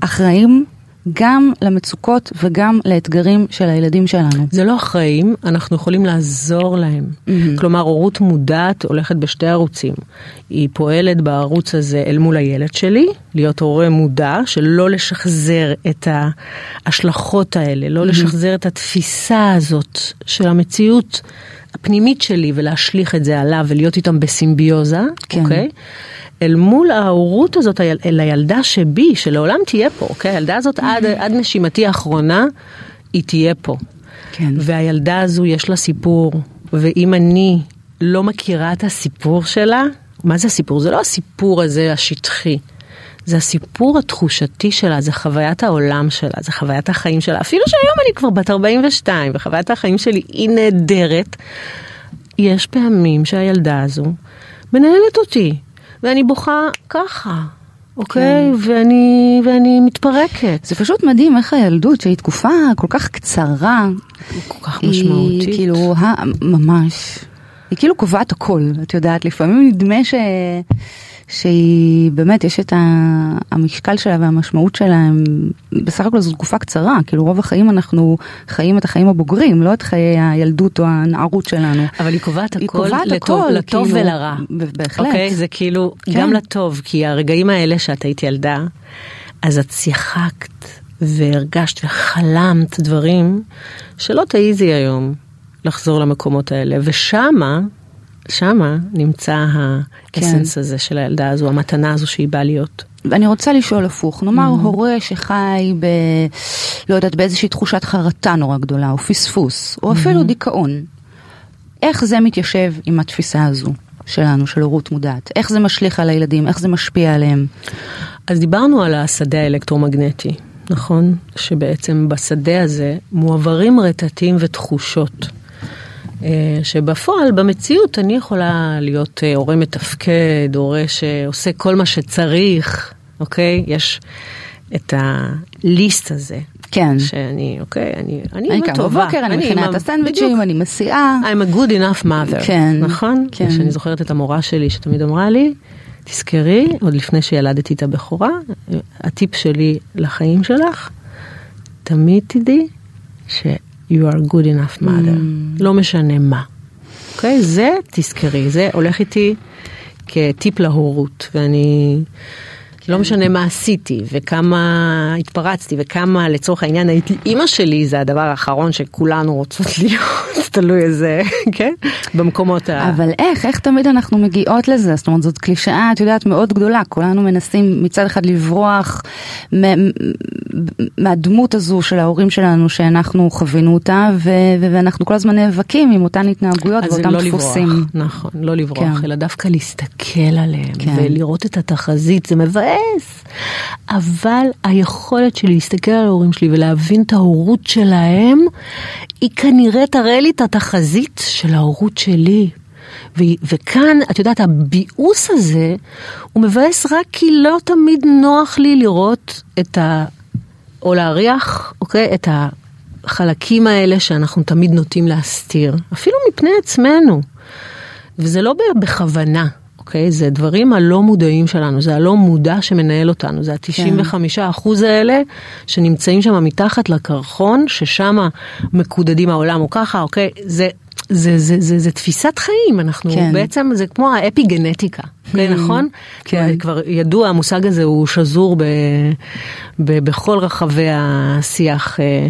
[0.00, 0.64] אחראים
[1.12, 4.46] גם למצוקות וגם לאתגרים של הילדים שלנו.
[4.50, 7.04] זה לא אחראים, אנחנו יכולים לעזור להם.
[7.58, 9.94] כלומר, הורות מודעת הולכת בשתי ערוצים.
[10.50, 16.08] היא פועלת בערוץ הזה אל מול הילד שלי, להיות הורה מודע, שלא לשחזר את
[16.86, 21.20] ההשלכות האלה, לא לשחזר את התפיסה הזאת של המציאות
[21.74, 25.40] הפנימית שלי ולהשליך את זה עליו ולהיות איתם בסימביוזה, כן.
[25.40, 25.68] אוקיי?
[26.42, 30.30] אל מול ההורות הזאת, אל הילדה שבי, שלעולם תהיה פה, אוקיי?
[30.30, 32.46] הילדה הזאת עד, עד נשימתי האחרונה,
[33.12, 33.76] היא תהיה פה.
[34.32, 34.54] כן.
[34.56, 36.32] והילדה הזו יש לה סיפור,
[36.72, 37.58] ואם אני
[38.00, 39.82] לא מכירה את הסיפור שלה,
[40.24, 40.80] מה זה הסיפור?
[40.80, 42.58] זה לא הסיפור הזה השטחי.
[43.24, 47.40] זה הסיפור התחושתי שלה, זה חוויית העולם שלה, זה חוויית החיים שלה.
[47.40, 51.36] אפילו שהיום אני כבר בת 42 וחוויית החיים שלי היא נהדרת,
[52.38, 54.04] יש פעמים שהילדה הזו
[54.72, 55.54] מנהלת אותי,
[56.02, 57.42] ואני בוכה ככה,
[57.96, 58.52] אוקיי?
[58.60, 60.64] ואני, ואני מתפרקת.
[60.64, 63.88] זה פשוט מדהים איך הילדות, שהיא תקופה כל כך קצרה,
[64.48, 65.48] כל כך משמעותית.
[65.48, 67.18] היא כאילו, ה- ממש,
[67.70, 70.14] היא כאילו קובעת הכל, את יודעת, לפעמים נדמה ש...
[71.28, 75.24] שהיא באמת יש את ה- המשקל שלה והמשמעות שלה הם
[75.72, 78.16] בסך הכל זו תקופה קצרה כאילו רוב החיים אנחנו
[78.48, 81.82] חיים את החיים הבוגרים לא את חיי הילדות או הנערות שלנו.
[82.00, 84.36] אבל היא קובעת היא הכל קובעת לטוב, הכל, לטוב כאילו, ולרע.
[84.50, 85.06] ב- בהחלט.
[85.06, 85.34] אוקיי?
[85.34, 86.12] זה כאילו כן.
[86.20, 88.64] גם לטוב, כי הרגעים האלה שאת היית ילדה,
[89.42, 90.64] אז את שיחקת
[91.00, 93.42] והרגשת וחלמת דברים
[93.98, 95.14] שלא תעיזי היום
[95.64, 97.60] לחזור למקומות האלה, ושמה,
[98.28, 100.60] שמה נמצא האסנס כן.
[100.60, 102.84] הזה של הילדה הזו, המתנה הזו שהיא באה להיות.
[103.04, 104.64] ואני רוצה לשאול הפוך, נאמר Mm-hmm.
[104.64, 105.86] הורה שחי ב...
[106.88, 109.96] לא יודעת, באיזושהי תחושת חרטה נורא גדולה, או פספוס, או Mm-hmm.
[109.96, 110.84] אפילו דיכאון.
[111.82, 113.72] איך זה מתיישב עם התפיסה הזו
[114.06, 115.30] שלנו, של הורות מודעת?
[115.36, 116.48] איך זה משליך על הילדים?
[116.48, 117.46] איך זה משפיע עליהם?
[118.26, 120.34] אז דיברנו על השדה האלקטרומגנטי,
[120.70, 121.16] נכון?
[121.36, 125.28] שבעצם בשדה הזה מועברים רטטים ותחושות.
[126.22, 126.28] אה,
[126.62, 133.64] שבפועל, במציאות, אני יכולה להיות אה, הורה מתפקד, הורה שעושה כל מה שצריך, אוקיי?
[133.66, 134.00] יש
[134.74, 136.38] את הליסט הזה.
[136.70, 136.98] כן.
[136.98, 139.02] שאני, אוקיי, אני, אני אני אימא קמה טובה.
[139.04, 140.40] בבוקר, אני מכינה את הסנדוויצ'ים.
[140.40, 141.20] אני מסיעה.
[141.24, 143.26] I'm a good enough mother, כן, נכון?
[143.32, 143.50] כן.
[143.50, 145.54] שאני זוכרת את המורה שלי שתמיד אמרה לי,
[146.04, 148.30] תזכרי, עוד לפני שילדתי את הבכורה,
[149.00, 150.90] הטיפ שלי לחיים שלך,
[151.84, 152.66] תמיד תדעי
[153.28, 153.46] ש-
[153.90, 155.60] you are good enough mother, Mm.
[155.62, 156.42] לא משנה מה.
[157.14, 157.42] אוקיי?
[157.42, 159.34] זה תזכרי, זה הולך איתי
[160.06, 161.98] כטיפ להורות, ואני...
[162.88, 168.72] לא משנה מה עשיתי וכמה התפרצתי וכמה לצורך העניין הייתי אימא שלי זה הדבר האחרון
[168.72, 170.02] שכולנו רוצות להיות
[170.50, 171.22] תלוי איזה
[171.52, 171.72] כן
[172.14, 172.90] במקומות ה...
[172.90, 174.96] אבל איך, איך תמיד אנחנו מגיעות לזה?
[174.96, 176.82] זאת אומרת, זאת קלישאה, את יודעת, מאוד גדולה.
[176.88, 179.02] כולנו מנסים מצד אחד לברוח
[180.98, 186.28] מהדמות הזו של ההורים שלנו שאנחנו חווינו אותה, ו- ואנחנו כל הזמן נאבקים עם אותן
[186.28, 187.68] התנהגויות ואותם לא דפוסים.
[187.68, 189.04] לברוח, נכון, לא לברוח, כן.
[189.04, 190.94] אלא דווקא להסתכל עליהם כן.
[190.96, 192.77] ולראות את התחזית, זה מבאס.
[193.90, 198.38] אבל היכולת שלי להסתכל על ההורים שלי ולהבין את ההורות שלהם,
[199.20, 202.50] היא כנראה תראה לי את התחזית של ההורות שלי.
[203.18, 205.76] ו- וכאן, את יודעת, הביאוס הזה,
[206.32, 210.04] הוא מבאס רק כי לא תמיד נוח לי לראות את ה...
[210.82, 212.28] או להריח, אוקיי, את
[213.04, 217.20] החלקים האלה שאנחנו תמיד נוטים להסתיר, אפילו מפני עצמנו.
[218.18, 219.46] וזה לא בכוונה,
[219.88, 220.10] אוקיי?
[220.10, 224.14] זה דברים הלא מודעים שלנו, זה הלא מודע שמנהל אותנו, זה ה-95
[224.50, 225.20] אחוז האלה
[225.66, 228.28] שנמצאים שם מתחת לקרחון, ששם
[228.72, 230.30] מקודדים העולם או ככה, אוקיי?
[230.44, 230.68] זה,
[231.08, 233.32] זה, זה, זה, זה תפיסת חיים, אנחנו כן.
[233.32, 235.88] בעצם, זה כמו האפי גנטיקה, כן, נכון?
[236.24, 236.58] כן.
[236.58, 238.64] כבר ידוע, המושג הזה הוא שזור ב,
[239.78, 242.28] ב, בכל רחבי השיח, אה,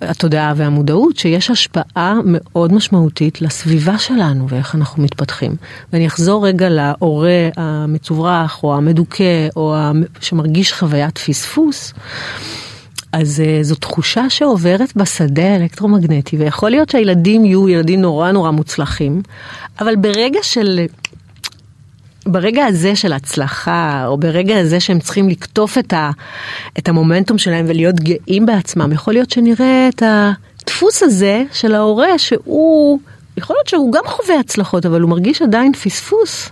[0.00, 5.56] התודעה והמודעות, שיש השפעה מאוד משמעותית לסביבה שלנו ואיך אנחנו מתפתחים.
[5.92, 9.76] ואני אחזור רגע להורה המצוברח או המדוכא או
[10.20, 11.94] שמרגיש חוויית פספוס.
[13.12, 19.22] אז uh, זו תחושה שעוברת בשדה האלקטרומגנטי, ויכול להיות שהילדים יהיו ילדים נורא נורא מוצלחים,
[19.80, 20.80] אבל ברגע של...
[22.26, 26.10] ברגע הזה של הצלחה, או ברגע הזה שהם צריכים לקטוף את, ה,
[26.78, 33.00] את המומנטום שלהם ולהיות גאים בעצמם, יכול להיות שנראה את הדפוס הזה של ההורה שהוא,
[33.36, 36.50] יכול להיות שהוא גם חווה הצלחות, אבל הוא מרגיש עדיין פספוס.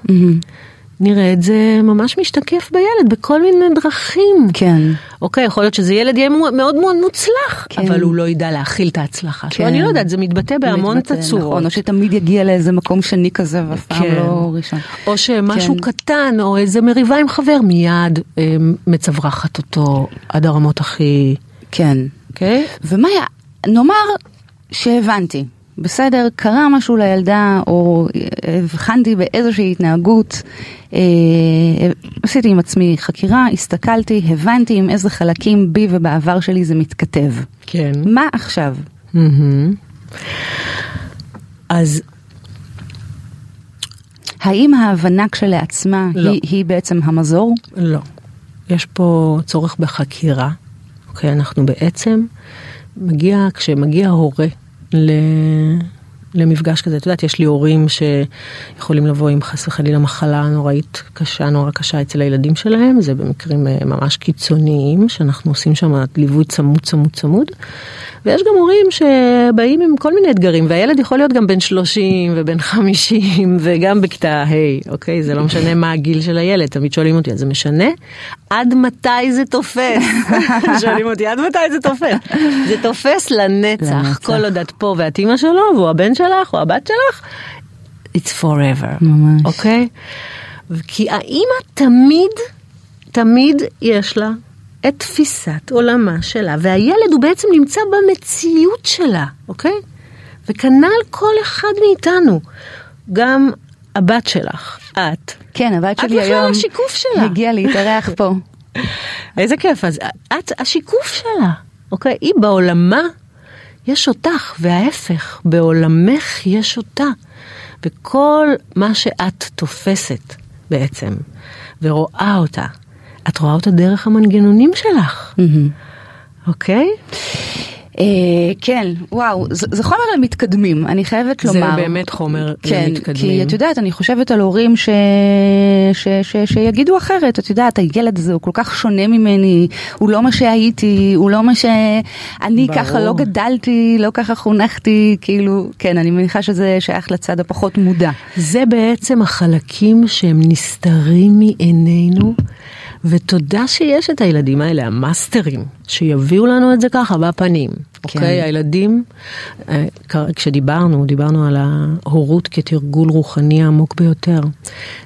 [1.01, 4.49] נראה את זה ממש משתקף בילד בכל מיני דרכים.
[4.55, 4.83] כן.
[5.23, 7.87] אוקיי, יכול להיות שזה ילד יהיה מאוד מאוד מוצלח, כן.
[7.87, 9.59] אבל הוא לא ידע להכיל את ההצלחה שלו.
[9.59, 9.67] כן.
[9.67, 11.47] אני לא יודעת, זה מתבטא בהמון מתבטא, תצורות.
[11.47, 14.15] נכון, או שתמיד יגיע לאיזה מקום שני כזה ואף פעם כן.
[14.15, 14.79] לא ראשון.
[15.07, 15.81] או שמשהו כן.
[15.81, 18.57] קטן, או איזה מריבה עם חבר, מיד אה,
[18.87, 21.35] מצווחת אותו עד הרמות הכי...
[21.71, 21.99] כן.
[22.31, 22.67] אוקיי?
[22.85, 23.25] ומאיה,
[23.67, 23.95] נאמר
[24.73, 25.45] שהבנתי,
[25.79, 30.43] בסדר, קרה משהו לילדה, או אה, הבחנתי באיזושהי התנהגות,
[30.93, 31.01] אה,
[32.23, 37.33] עשיתי עם עצמי חקירה, הסתכלתי, הבנתי עם איזה חלקים בי ובעבר שלי זה מתכתב.
[37.67, 37.93] כן.
[38.05, 38.77] מה עכשיו?
[39.15, 39.75] מהמם.
[41.69, 42.03] אז
[44.41, 46.31] האם ההבנה כשלעצמה לא.
[46.31, 47.55] היא, היא בעצם המזור?
[47.77, 48.01] לא.
[48.71, 50.51] יש פה צורך בחקירה.
[51.09, 52.27] אוקיי, אנחנו בעצם,
[52.97, 54.47] מגיע, כשמגיע הורה
[54.93, 55.11] ל...
[56.35, 61.51] למפגש כזה, את יודעת, יש לי הורים שיכולים לבוא עם חס וחלילה מחלה נוראית קשה,
[61.51, 66.81] נורא קשה אצל הילדים שלהם, זה במקרים אה, ממש קיצוניים, שאנחנו עושים שם ליווי צמוד
[66.81, 67.51] צמוד צמוד,
[68.25, 72.59] ויש גם הורים שבאים עם כל מיני אתגרים, והילד יכול להיות גם בן 30 ובן
[72.59, 75.23] 50 וגם בכיתה ה', אוקיי?
[75.23, 77.89] זה לא משנה מה הגיל של הילד, תמיד שואלים אותי, אז זה משנה?
[78.51, 80.03] עד מתי זה תופס?
[80.81, 82.17] שואלים אותי, עד מתי זה תופס?
[82.69, 84.19] זה תופס לנצח, לנצח.
[84.19, 87.23] כל עוד את פה ואת אימא שלו, והוא הבן שלך או הבת שלך,
[88.17, 89.43] it's forever, ממש.
[89.45, 89.89] אוקיי?
[90.87, 92.31] כי האימא תמיד,
[93.13, 94.31] תמיד יש לה
[94.89, 99.75] את תפיסת עולמה שלה, והילד הוא בעצם נמצא במציאות שלה, אוקיי?
[100.49, 102.41] וכנ"ל כל אחד מאיתנו,
[103.13, 103.51] גם
[103.99, 105.33] הבת שלך, את.
[105.55, 107.25] כן, הבת את שלי בכלל היום השיקוף שלה.
[107.25, 108.33] הגיעה להתארח פה.
[109.39, 109.99] איזה כיף, אז
[110.39, 111.51] את השיקוף שלה,
[111.93, 112.17] אוקיי?
[112.21, 113.01] היא בעולמה,
[113.87, 117.05] יש אותך, וההפך, בעולמך יש אותה.
[117.87, 120.35] וכל מה שאת תופסת
[120.71, 121.15] בעצם,
[121.83, 122.67] ורואה אותה,
[123.29, 125.35] את רואה אותה דרך המנגנונים שלך,
[126.47, 126.89] אוקיי?
[127.13, 127.78] אה,
[128.61, 131.77] כן, וואו, זה, זה חומר למתקדמים, אני חייבת זה לומר.
[131.77, 133.17] באמת חומר כן, למתקדמים.
[133.17, 134.89] כי את יודעת, אני חושבת על הורים ש...
[135.93, 136.09] ש...
[136.23, 136.37] ש...
[136.45, 141.13] שיגידו אחרת, את יודעת, הילד הזה הוא כל כך שונה ממני, הוא לא מה שהייתי,
[141.17, 142.79] הוא לא מה שאני ברור.
[142.79, 148.11] ככה לא גדלתי, לא ככה חונכתי, כאילו, כן, אני מניחה שזה שייך לצד הפחות מודע.
[148.37, 152.35] זה בעצם החלקים שהם נסתרים מעינינו,
[153.05, 157.71] ותודה שיש את הילדים האלה, המאסטרים, שיביאו לנו את זה ככה בפנים.
[158.03, 158.19] כן.
[158.19, 159.05] אוקיי, הילדים,
[159.69, 159.85] אה,
[160.37, 164.41] כשדיברנו, דיברנו על ההורות כתרגול רוחני העמוק ביותר.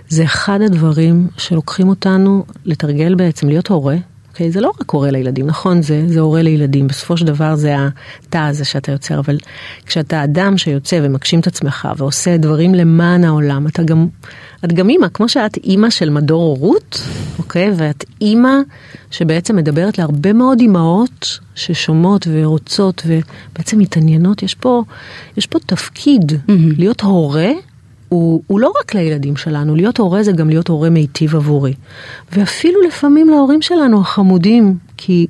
[0.08, 3.96] זה אחד הדברים שלוקחים אותנו לתרגל בעצם, להיות הורה.
[4.32, 7.76] אוקיי, זה לא רק הורה לילדים, נכון, זה, זה הורה לילדים, בסופו של דבר זה
[7.76, 9.38] התא הזה שאתה יוצר, אבל
[9.86, 14.06] כשאתה אדם שיוצא ומגשים את עצמך ועושה דברים למען העולם, אתה גם,
[14.64, 17.02] את גם אימא, כמו שאת אימא של מדור הורות,
[17.38, 18.54] אוקיי, ואת אימא
[19.10, 24.82] שבעצם מדברת להרבה מאוד אימהות ששומעות ורוצות ובעצם מתעניינות, יש פה,
[25.36, 26.32] יש פה תפקיד,
[26.78, 27.50] להיות הורה.
[28.12, 31.74] הוא, הוא לא רק לילדים שלנו, להיות הורה זה גם להיות הורה מיטיב עבורי.
[32.32, 35.26] ואפילו לפעמים להורים שלנו החמודים, כי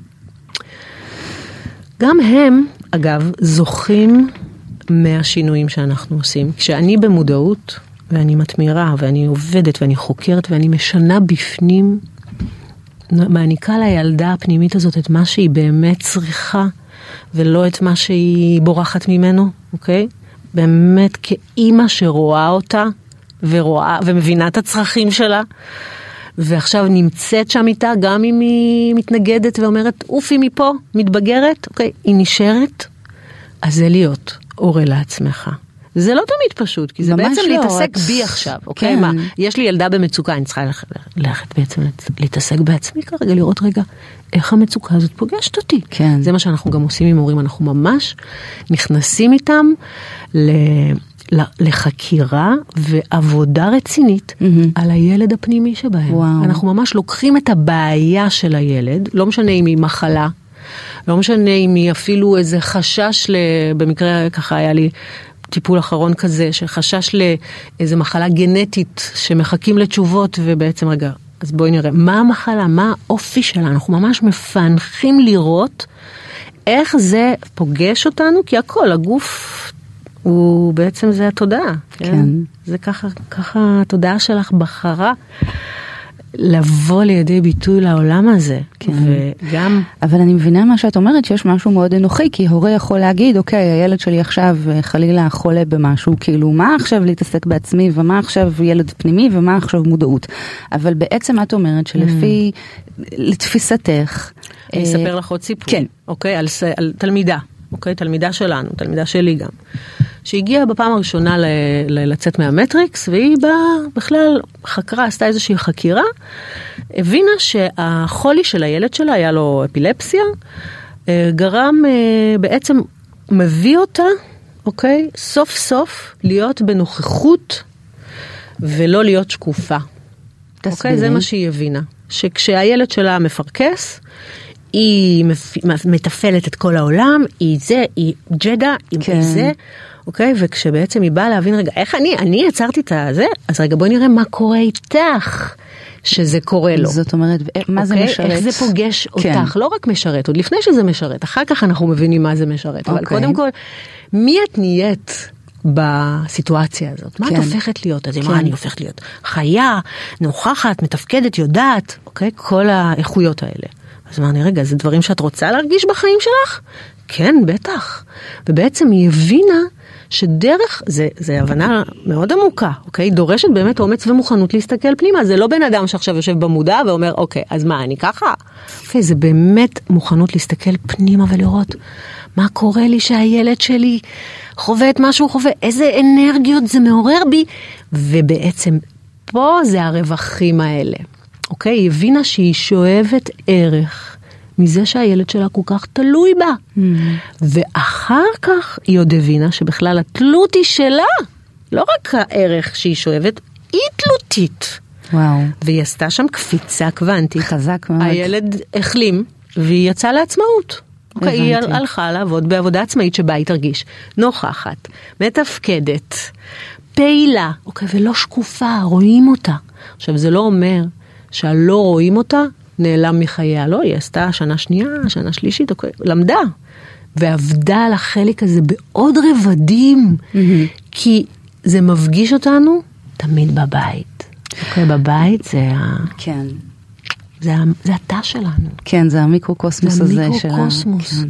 [2.00, 4.28] גם הם, אגב, זוכים
[4.90, 6.52] מהשינויים שאנחנו עושים.
[6.56, 7.78] כשאני במודעות,
[8.10, 11.98] ואני מתמירה, ואני עובדת, ואני חוקרת, ואני משנה בפנים,
[13.12, 16.66] מעניקה לילדה הפנימית הזאת את מה שהיא באמת צריכה,
[17.34, 20.08] ולא את מה שהיא בורחת ממנו, אוקיי?
[20.54, 22.84] באמת כאימא שרואה אותה,
[23.42, 25.42] ורואה, ומבינה את הצרכים שלה,
[26.38, 32.86] ועכשיו נמצאת שם איתה, גם אם היא מתנגדת ואומרת, עופי מפה, מתבגרת, אוקיי, היא נשארת,
[33.62, 35.50] אז זה להיות הורה לעצמך.
[35.94, 38.94] זה לא תמיד פשוט, כי זה בעצם לא, להתעסק את- בי עכשיו, אוקיי?
[38.94, 39.00] כן.
[39.00, 40.64] מה, יש לי ילדה במצוקה, אני צריכה
[41.16, 41.82] ללכת, בעצם
[42.20, 43.82] להתעסק בעצמי כרגע, לראות רגע
[44.32, 45.80] איך המצוקה הזאת פוגשת אותי.
[45.90, 46.22] כן.
[46.22, 48.16] זה מה שאנחנו גם עושים עם הורים, אנחנו ממש
[48.70, 49.66] נכנסים איתם
[50.34, 50.50] ל...
[51.60, 54.70] לחקירה ועבודה רצינית מהמם.
[54.74, 56.14] על הילד הפנימי שבהם.
[56.14, 56.44] וואו.
[56.44, 60.28] אנחנו ממש לוקחים את הבעיה של הילד, לא משנה אם היא מחלה,
[61.08, 63.36] לא משנה אם היא אפילו איזה חשש, ל...
[63.76, 64.90] במקרה ככה היה לי
[65.50, 71.10] טיפול אחרון כזה, שחשש לאיזה מחלה גנטית שמחכים לתשובות ובעצם רגע,
[71.42, 75.86] אז בואי נראה, מה המחלה, מה האופי שלה, אנחנו ממש מפענחים לראות
[76.66, 79.72] איך זה פוגש אותנו, כי הכל, הגוף
[80.22, 82.04] הוא בעצם זה התודעה, כן?
[82.04, 82.26] כן.
[82.64, 85.12] זה ככה, ככה התודעה שלך בחרה
[86.34, 88.60] לבוא לידי ביטוי לעולם הזה.
[88.80, 88.92] כן.
[88.92, 93.36] וגם, אבל אני מבינה מה שאת אומרת, שיש משהו מאוד אנוכי, כי הורה יכול להגיד,
[93.36, 98.52] אוקיי, הילד שלי עכשיו אה, חלילה חולה במשהו, כאילו, מה עכשיו להתעסק בעצמי, ומה עכשיו
[98.62, 100.26] ילד פנימי, ומה עכשיו מודעות.
[100.72, 102.50] אבל בעצם את אומרת שלפי,
[102.98, 104.30] לתפיסתך,
[104.72, 105.70] אני אה, אספר לך עוד סיפור.
[105.70, 105.84] כן.
[106.08, 106.36] אוקיי?
[106.36, 107.38] על, על תלמידה,
[107.72, 107.94] אוקיי?
[107.94, 109.48] תלמידה שלנו, תלמידה שלי גם.
[110.24, 111.44] שהגיעה בפעם הראשונה ל,
[111.88, 116.02] ל, לצאת מהמטריקס, והיא באה, בכלל חקרה, עשתה איזושהי חקירה,
[116.94, 120.22] הבינה שהחולי של הילד שלה, היה לו אפילפסיה,
[121.08, 122.80] אה, גרם, אה, בעצם
[123.30, 124.02] מביא אותה,
[124.66, 125.10] אוקיי?
[125.16, 127.62] סוף סוף להיות בנוכחות
[128.60, 129.76] ולא להיות שקופה.
[130.66, 131.80] אוקיי, זה מה שהיא הבינה.
[132.08, 134.00] שכשהילד שלה מפרכס,
[134.72, 135.24] היא
[135.84, 139.20] מתפעלת את כל העולם, היא זה, היא ג'דה, היא כן.
[139.20, 139.52] זה,
[140.06, 140.34] אוקיי?
[140.36, 144.08] וכשבעצם היא באה להבין, רגע, איך אני, אני יצרתי את הזה, אז רגע בואי נראה
[144.08, 145.54] מה קורה איתך
[146.04, 146.88] שזה קורה לו.
[146.88, 148.06] זאת אומרת, מה זה אוקיי?
[148.06, 148.30] משרת?
[148.30, 149.38] איך זה פוגש כן.
[149.38, 152.88] אותך, לא רק משרת, עוד לפני שזה משרת, אחר כך אנחנו מבינים מה זה משרת,
[152.88, 153.18] אבל אוקיי.
[153.18, 153.48] קודם כל,
[154.12, 155.30] מי את נהיית
[155.64, 157.20] בסיטואציה הזאת?
[157.20, 157.36] מה את כן.
[157.36, 158.08] הופכת להיות?
[158.08, 158.28] אז היא כן.
[158.28, 159.80] אמרה, אני הופכת להיות חיה,
[160.20, 162.30] נוכחת, מתפקדת, יודעת, אוקיי?
[162.36, 163.66] כל האיכויות האלה.
[164.10, 166.60] אז אמרתי, רגע, זה דברים שאת רוצה להרגיש בחיים שלך?
[167.08, 168.04] כן, בטח.
[168.48, 169.62] ובעצם היא הבינה
[170.12, 173.10] שדרך, זה, זה הבנה מאוד עמוקה, אוקיי?
[173.10, 175.24] דורשת באמת אומץ ומוכנות להסתכל פנימה.
[175.24, 178.34] זה לא בן אדם שעכשיו יושב במודע ואומר, אוקיי, אז מה, אני ככה?
[178.84, 181.74] אוקיי, זה באמת מוכנות להסתכל פנימה ולראות
[182.36, 183.98] מה קורה לי שהילד שלי
[184.56, 187.44] חווה את מה שהוא חווה, איזה אנרגיות זה מעורר בי,
[187.92, 188.78] ובעצם
[189.26, 190.96] פה זה הרווחים האלה.
[191.50, 191.72] אוקיי?
[191.72, 194.11] היא הבינה שהיא שואבת ערך
[194.62, 196.82] מזה שהילד שלה כל כך תלוי בה.
[197.40, 201.12] ואחר כך היא עוד הבינה שבכלל התלות היא שלה.
[201.72, 203.40] לא רק הערך שהיא שואבת,
[203.72, 204.78] היא תלותית.
[205.12, 207.42] וואו, והיא עשתה שם קפיצה קוונטית.
[207.42, 208.02] חזק מאוד.
[208.02, 209.24] הילד החלים
[209.56, 210.80] והיא יצאה לעצמאות.
[211.14, 211.72] אוקיי, היא הבנתי.
[211.72, 213.84] הלכה לעבוד בעבודה עצמאית שבה היא תרגיש
[214.16, 214.88] נוכחת,
[215.20, 216.16] מתפקדת,
[216.94, 219.54] פעילה, אוקיי, ולא שקופה, רואים אותה.
[219.96, 220.82] עכשיו, זה לא אומר
[221.30, 222.42] שהלא רואים אותה
[222.82, 226.38] נעלם מחייה, לא, היא עשתה שנה שנייה, שנה שלישית, אוקיי, למדה.
[227.16, 230.16] ועבדה על החלק הזה בעוד רבדים,
[230.90, 231.26] כי
[231.64, 232.82] זה מפגיש אותנו
[233.16, 234.24] תמיד בבית.
[234.68, 235.96] אוקיי, בבית זה, ה...
[236.18, 236.46] כן.
[237.40, 237.54] זה.
[237.84, 238.68] זה התא שלנו.
[238.84, 240.24] כן, זה המיקרוקוסמוס זה הזה של ה...
[240.24, 241.22] המיקרוקוסמוס.
[241.22, 241.28] כן.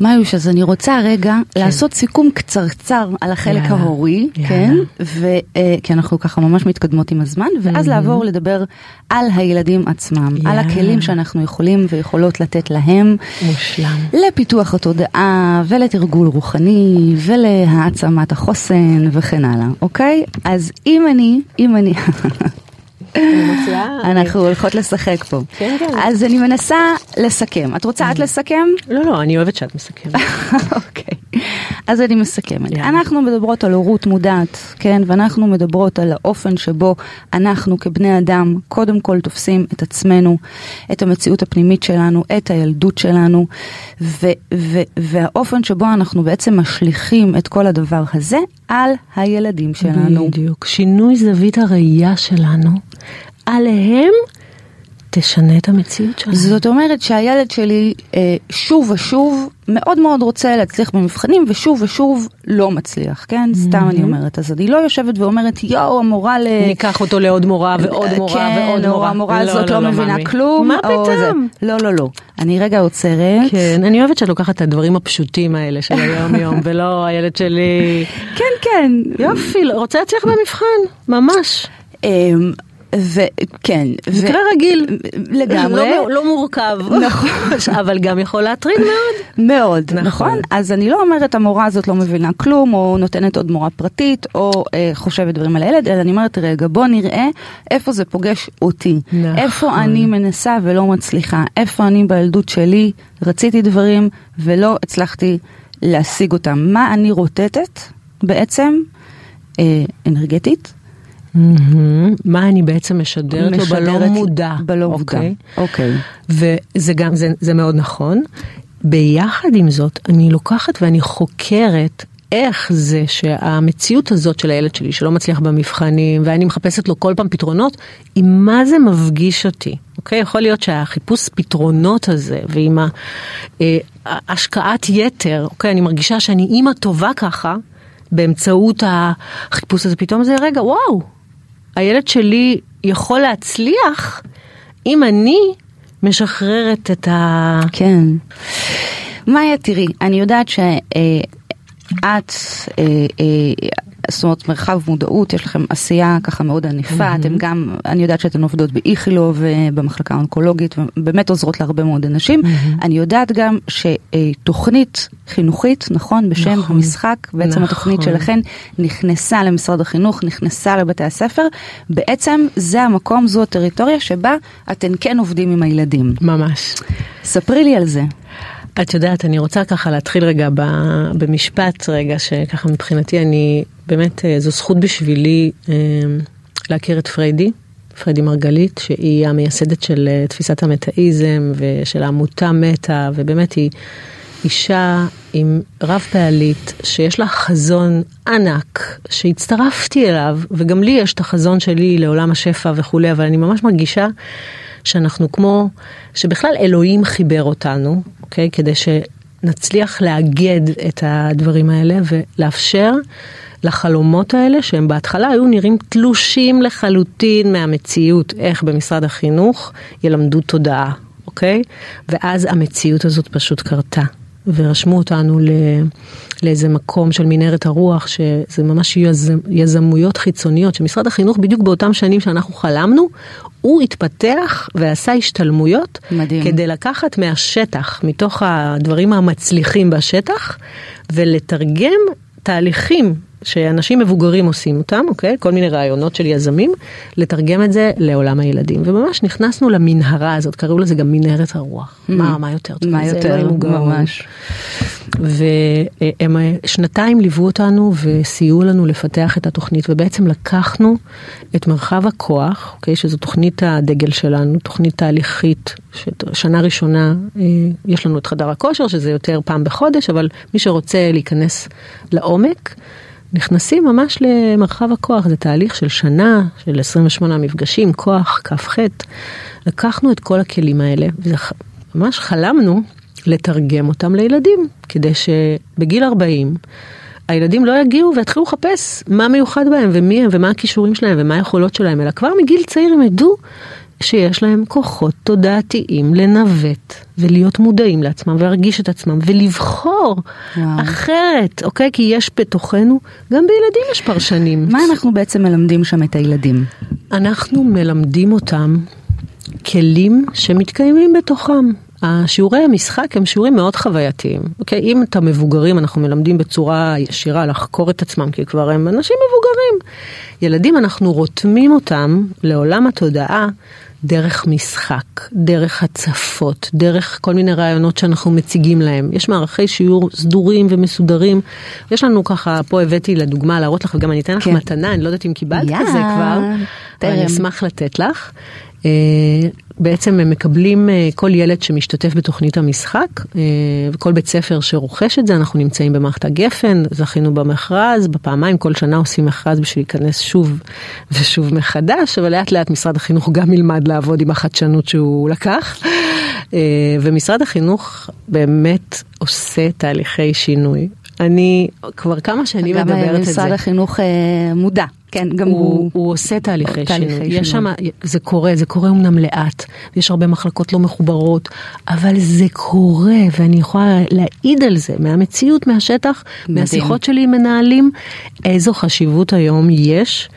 [0.00, 4.48] מיוש, אז אני רוצה רגע לעשות סיכום קצרצר על החלק יאללה, ההורי, יאללה.
[4.48, 4.74] כן?
[5.00, 5.26] ו,
[5.56, 8.64] אה, כי אנחנו ככה ממש מתקדמות עם הזמן, ואז לעבור לדבר
[9.08, 10.60] על הילדים עצמם, על יאללה.
[10.60, 13.16] הכלים שאנחנו יכולים ויכולות לתת להם.
[13.46, 13.96] מושלם.
[14.28, 20.24] לפיתוח התודעה ולתרגול רוחני ולהעצמת החוסן וכן הלאה, אוקיי?
[20.44, 21.92] אז אם אני, אם אני.
[24.04, 25.40] אנחנו הולכות לשחק פה.
[25.58, 25.98] כן, כן.
[26.02, 26.76] אז אני מנסה
[27.16, 27.76] לסכם.
[27.76, 28.66] את רוצה את לסכם?
[28.88, 30.14] לא, לא, אני אוהבת שאת מסכמת.
[30.76, 31.42] אוקיי.
[31.86, 32.72] אז אני מסכמת.
[32.78, 35.02] אנחנו מדברות על הורות מודעת, כן?
[35.06, 36.96] ואנחנו מדברות על האופן שבו
[37.32, 40.38] אנחנו כבני אדם קודם כל תופסים את עצמנו,
[40.92, 43.46] את המציאות הפנימית שלנו, את הילדות שלנו,
[44.96, 50.28] והאופן שבו אנחנו בעצם משליכים את כל הדבר הזה על הילדים שלנו.
[50.28, 50.64] בדיוק.
[50.64, 52.70] שינוי זווית הראייה שלנו
[53.46, 54.12] עליהם
[55.14, 56.36] תשנה את המציאות שלנו.
[56.36, 62.70] זאת אומרת שהילד שלי אה, שוב ושוב מאוד מאוד רוצה להצליח במבחנים ושוב ושוב לא
[62.70, 63.50] מצליח, כן?
[63.54, 64.38] סתם אני אומרת.
[64.38, 66.46] אז אני לא יושבת ואומרת יואו המורה ל...
[66.66, 69.10] ניקח אותו לעוד מורה ועוד מורה כן, ועוד מורה.
[69.10, 70.24] המורה הזאת לא, מבינה מאמי.
[70.24, 70.68] כלום.
[70.68, 71.16] מה או זה.
[71.16, 71.48] פתאום?
[71.62, 72.08] לא, לא, לא.
[72.38, 73.50] אני רגע עוצרת.
[73.50, 78.04] כן, אני אוהבת שאת לוקחת את הדברים הפשוטים האלה של היום יום, ולא הילד שלי...
[78.36, 78.92] כן, כן.
[79.18, 80.64] יופי, לא, רוצה להצליח במבחן,
[81.08, 81.66] ממש.
[82.94, 83.86] וכן.
[84.10, 84.98] ו- מקרה רגיל.
[85.30, 85.90] לגמרי.
[85.90, 86.78] לא, לא מורכב.
[87.06, 87.30] נכון.
[87.80, 89.46] אבל גם יכול להטריד מאוד.
[89.46, 90.06] מאוד, נכון.
[90.06, 90.26] נכון.
[90.28, 90.40] נכון?
[90.50, 94.64] אז אני לא אומרת המורה הזאת לא מבינה כלום, או נותנת עוד מורה פרטית, או
[94.74, 97.28] אה, חושבת דברים על הילד, אלא אני אומרת, רגע, בוא נראה
[97.70, 99.00] איפה זה פוגש אותי.
[99.12, 99.38] נכון.
[99.38, 101.44] איפה אני מנסה ולא מצליחה.
[101.56, 102.92] איפה אני בילדות שלי
[103.26, 105.38] רציתי דברים ולא הצלחתי
[105.82, 106.58] להשיג אותם.
[106.72, 107.80] מה אני רוטטת,
[108.22, 108.74] בעצם
[109.60, 110.72] אה, אנרגטית.
[112.24, 114.54] מה אני בעצם משדרת לו בלא מודע.
[114.66, 115.34] בלא מודע, אוקיי.
[115.56, 115.92] אוקיי.
[116.28, 118.22] וזה גם, זה, זה מאוד נכון.
[118.84, 125.10] ביחד עם זאת, אני לוקחת ואני חוקרת איך זה שהמציאות הזאת של הילד שלי שלא
[125.10, 127.76] מצליח במבחנים ואני מחפשת לו כל פעם פתרונות,
[128.14, 129.76] עם מה זה מפגיש אותי.
[129.96, 130.18] אוקיי?
[130.18, 132.78] יכול להיות שהחיפוש פתרונות הזה ועם
[134.06, 135.70] ההשקעת יתר, אוקיי?
[135.70, 137.56] אני מרגישה שאני אימא טובה ככה,
[138.12, 141.02] באמצעות החיפוש הזה, פתאום זה רגע, וואו,
[141.76, 144.22] הילד שלי יכול להצליח
[144.86, 145.38] אם אני
[146.02, 147.60] משחררת את ה...
[147.72, 148.04] כן.
[149.26, 150.64] מאיה, תראי, אני יודעת שאת,
[150.96, 151.20] אה,
[153.20, 153.68] אה,
[154.10, 158.42] זאת אומרת, מרחב מודעות, יש לכם עשייה ככה מאוד ענפה, אתם גם, אני יודעת שאתן
[158.42, 159.42] עובדות באיכילוב,
[159.74, 162.42] במחלקה האונקולוגית, ובאמת עוזרות להרבה מאוד אנשים.
[162.82, 167.62] אני יודעת גם שתוכנית חינוכית, נכון, בשם נכון, המשחק, בעצם נכון.
[167.62, 168.40] התוכנית שלכן
[168.78, 171.42] נכנסה למשרד החינוך, נכנסה לבתי הספר,
[171.90, 174.34] בעצם זה המקום, זו הטריטוריה שבה
[174.72, 176.14] אתן כן עובדים עם הילדים.
[176.20, 176.74] ממש.
[177.24, 178.02] ספרי לי על זה.
[178.82, 180.48] את יודעת, אני רוצה ככה להתחיל רגע
[181.14, 185.74] במשפט רגע, שככה מבחינתי אני, באמת אה, זו זכות בשבילי אה,
[186.70, 187.50] להכיר את פריידי,
[188.02, 193.70] פריידי מרגלית, שהיא המייסדת של אה, תפיסת המטאיזם ושל העמותה מטא, ובאמת היא
[194.44, 201.60] אישה עם רב פעלית, שיש לה חזון ענק, שהצטרפתי אליו, וגם לי יש את החזון
[201.60, 204.06] שלי לעולם השפע וכולי, אבל אני ממש מרגישה
[204.84, 205.68] שאנחנו כמו,
[206.14, 208.50] שבכלל אלוהים חיבר אותנו, אוקיי?
[208.50, 212.92] כדי שנצליח לאגד את הדברים האלה ולאפשר
[213.64, 220.92] לחלומות האלה, שהם בהתחלה היו נראים תלושים לחלוטין מהמציאות, איך במשרד החינוך ילמדו תודעה,
[221.26, 221.62] אוקיי?
[222.08, 224.02] ואז המציאות הזאת פשוט קרתה.
[224.46, 225.48] ורשמו אותנו ל,
[226.42, 232.20] לאיזה מקום של מנהרת הרוח, שזה ממש יזמ, יזמויות חיצוניות, שמשרד החינוך בדיוק באותם שנים
[232.20, 233.08] שאנחנו חלמנו,
[233.60, 236.44] הוא התפתח ועשה השתלמויות, מדהים.
[236.44, 240.58] כדי לקחת מהשטח, מתוך הדברים המצליחים בשטח,
[241.12, 242.00] ולתרגם
[242.42, 245.36] תהליכים שאנשים מבוגרים עושים אותם, אוקיי?
[245.40, 246.72] כל מיני רעיונות של יזמים,
[247.16, 248.82] לתרגם את זה לעולם הילדים.
[248.84, 251.94] וממש נכנסנו למנהרה הזאת, קראו לזה גם מנהרת הרוח.
[252.08, 252.90] מה, מה יותר טוב?
[252.90, 253.72] מה יותר, גאון.
[253.72, 254.22] ממש.
[255.20, 256.36] והם
[256.66, 260.96] שנתיים ליוו אותנו וסייעו לנו לפתח את התוכנית, ובעצם לקחנו
[261.56, 265.74] את מרחב הכוח, אוקיי, שזו תוכנית הדגל שלנו, תוכנית תהליכית,
[266.32, 267.42] שנה ראשונה אה,
[267.86, 271.68] יש לנו את חדר הכושר, שזה יותר פעם בחודש, אבל מי שרוצה להיכנס
[272.12, 272.74] לעומק,
[273.32, 278.76] נכנסים ממש למרחב הכוח, זה תהליך של שנה, של 28 מפגשים, כוח, כ"ח.
[279.66, 281.06] לקחנו את כל הכלים האלה,
[281.94, 282.82] וממש חלמנו
[283.26, 286.54] לתרגם אותם לילדים, כדי שבגיל 40
[287.28, 291.74] הילדים לא יגיעו ויתחילו לחפש מה מיוחד בהם ומי הם ומה הכישורים שלהם ומה היכולות
[291.74, 293.36] שלהם, אלא כבר מגיל צעיר הם ידעו
[294.02, 300.16] שיש להם כוחות תודעתיים לנווט ולהיות מודעים לעצמם ולהרגיש את עצמם ולבחור
[300.56, 300.82] וואו.
[300.82, 301.90] אחרת, אוקיי?
[301.92, 303.00] כי יש בתוכנו,
[303.32, 304.68] גם בילדים יש פרשנים.
[304.70, 306.64] מה אנחנו בעצם מלמדים שם את הילדים?
[307.12, 308.76] אנחנו מלמדים אותם
[309.64, 311.70] כלים שמתקיימים בתוכם.
[312.02, 314.42] השיעורי המשחק הם שיעורים מאוד חווייתיים.
[314.58, 314.78] אוקיי?
[314.80, 319.92] אם את המבוגרים אנחנו מלמדים בצורה ישירה לחקור את עצמם, כי כבר הם אנשים מבוגרים.
[320.42, 323.48] ילדים אנחנו רותמים אותם לעולם התודעה
[324.04, 329.10] דרך משחק, דרך הצפות, דרך כל מיני רעיונות שאנחנו מציגים להם.
[329.12, 331.40] יש מערכי שיעור סדורים ומסודרים.
[331.90, 334.52] יש לנו ככה, פה הבאתי לדוגמה להראות לך, וגם אני אתן לך כן.
[334.52, 336.40] מתנה, אני לא יודעת אם קיבלת יא, כזה כבר,
[337.02, 337.08] אבל.
[337.08, 338.32] אני אשמח לתת לך.
[339.78, 343.40] בעצם הם מקבלים אה, כל ילד שמשתתף בתוכנית המשחק, אה,
[343.92, 348.96] וכל בית ספר שרוכש את זה, אנחנו נמצאים במערכת הגפן, זכינו במכרז, בפעמיים כל שנה
[348.96, 350.58] עושים מכרז בשביל להיכנס שוב
[351.12, 355.78] ושוב מחדש, אבל לאט לאט משרד החינוך גם ילמד לעבוד עם החדשנות שהוא לקח.
[356.54, 356.58] אה,
[357.00, 360.88] ומשרד החינוך באמת עושה תהליכי שינוי.
[361.20, 363.30] אני כבר כמה שנים גם מדברת את זה.
[363.30, 364.00] משרד החינוך
[364.54, 365.90] מודע, כן, גם הוא, הוא...
[365.92, 366.86] הוא עושה תהליכי.
[366.86, 367.26] שינוי.
[367.26, 367.66] יש שם,
[368.02, 369.64] זה קורה, זה קורה אמנם לאט,
[369.96, 371.48] יש הרבה מחלקות לא מחוברות,
[371.88, 376.58] אבל זה קורה, ואני יכולה להעיד על זה מהמציאות, מהשטח, מדהים.
[376.58, 377.90] מהשיחות שלי עם מנהלים,
[378.44, 380.28] איזו חשיבות היום יש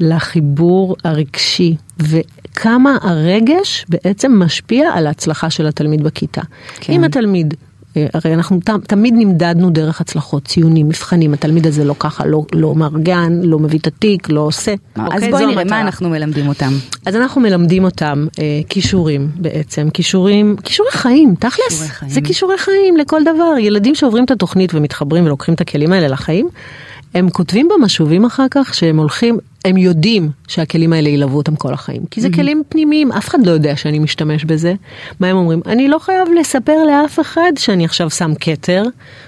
[0.00, 6.42] לחיבור הרגשי, וכמה הרגש בעצם משפיע על ההצלחה של התלמיד בכיתה.
[6.80, 6.92] כן.
[6.92, 7.54] אם התלמיד...
[7.96, 12.44] אה, הרי אנחנו ת, תמיד נמדדנו דרך הצלחות, ציונים, מבחנים, התלמיד הזה לא ככה, לא,
[12.54, 14.74] לא מארגן, לא מביא את התיק, לא עושה.
[14.94, 15.30] אז אוקיי?
[15.30, 15.64] בואי זו נראה.
[15.64, 16.72] מה אנחנו מלמדים אותם.
[17.06, 21.90] אז אנחנו מלמדים אותם אה, כישורים בעצם, כישורים, כישורי חיים, תכלס.
[22.06, 23.58] זה כישורי חיים לכל דבר.
[23.58, 26.48] ילדים שעוברים את התוכנית ומתחברים ולוקחים את הכלים האלה לחיים,
[27.14, 32.02] הם כותבים במשובים אחר כך שהם הולכים, הם יודעים שהכלים האלה ילוו אותם כל החיים.
[32.10, 34.74] כי זה כלים פנימיים, אף אחד לא יודע שאני משתמש בזה.
[35.20, 35.60] מה הם אומרים?
[35.66, 38.82] אני לא חייב לספר לאף אחד שאני עכשיו שם כתר,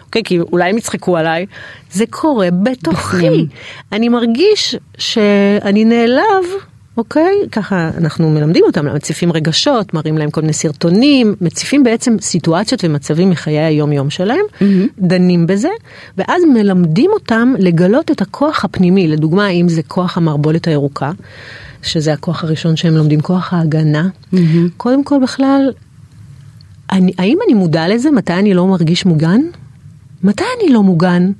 [0.06, 0.22] אוקיי?
[0.24, 1.46] כי אולי הם יצחקו עליי.
[1.90, 3.46] זה קורה בתוכי.
[3.92, 6.44] אני מרגיש שאני נעלב.
[6.96, 7.34] אוקיי?
[7.52, 13.30] ככה אנחנו מלמדים אותם, מציפים רגשות, מראים להם כל מיני סרטונים, מציפים בעצם סיטואציות ומצבים
[13.30, 14.44] מחיי היום יום שלהם,
[14.98, 15.68] דנים בזה,
[16.18, 21.10] ואז מלמדים אותם לגלות את הכוח הפנימי, לדוגמה אם זה כוח המערבולת הירוקה,
[21.82, 24.08] שזה הכוח הראשון שהם לומדים, כוח ההגנה,
[24.76, 25.72] קודם כל בכלל,
[26.92, 28.10] אני, האם אני מודע לזה?
[28.10, 29.40] מתי אני לא מרגיש מוגן?
[30.24, 31.32] מתי אני לא מוגן?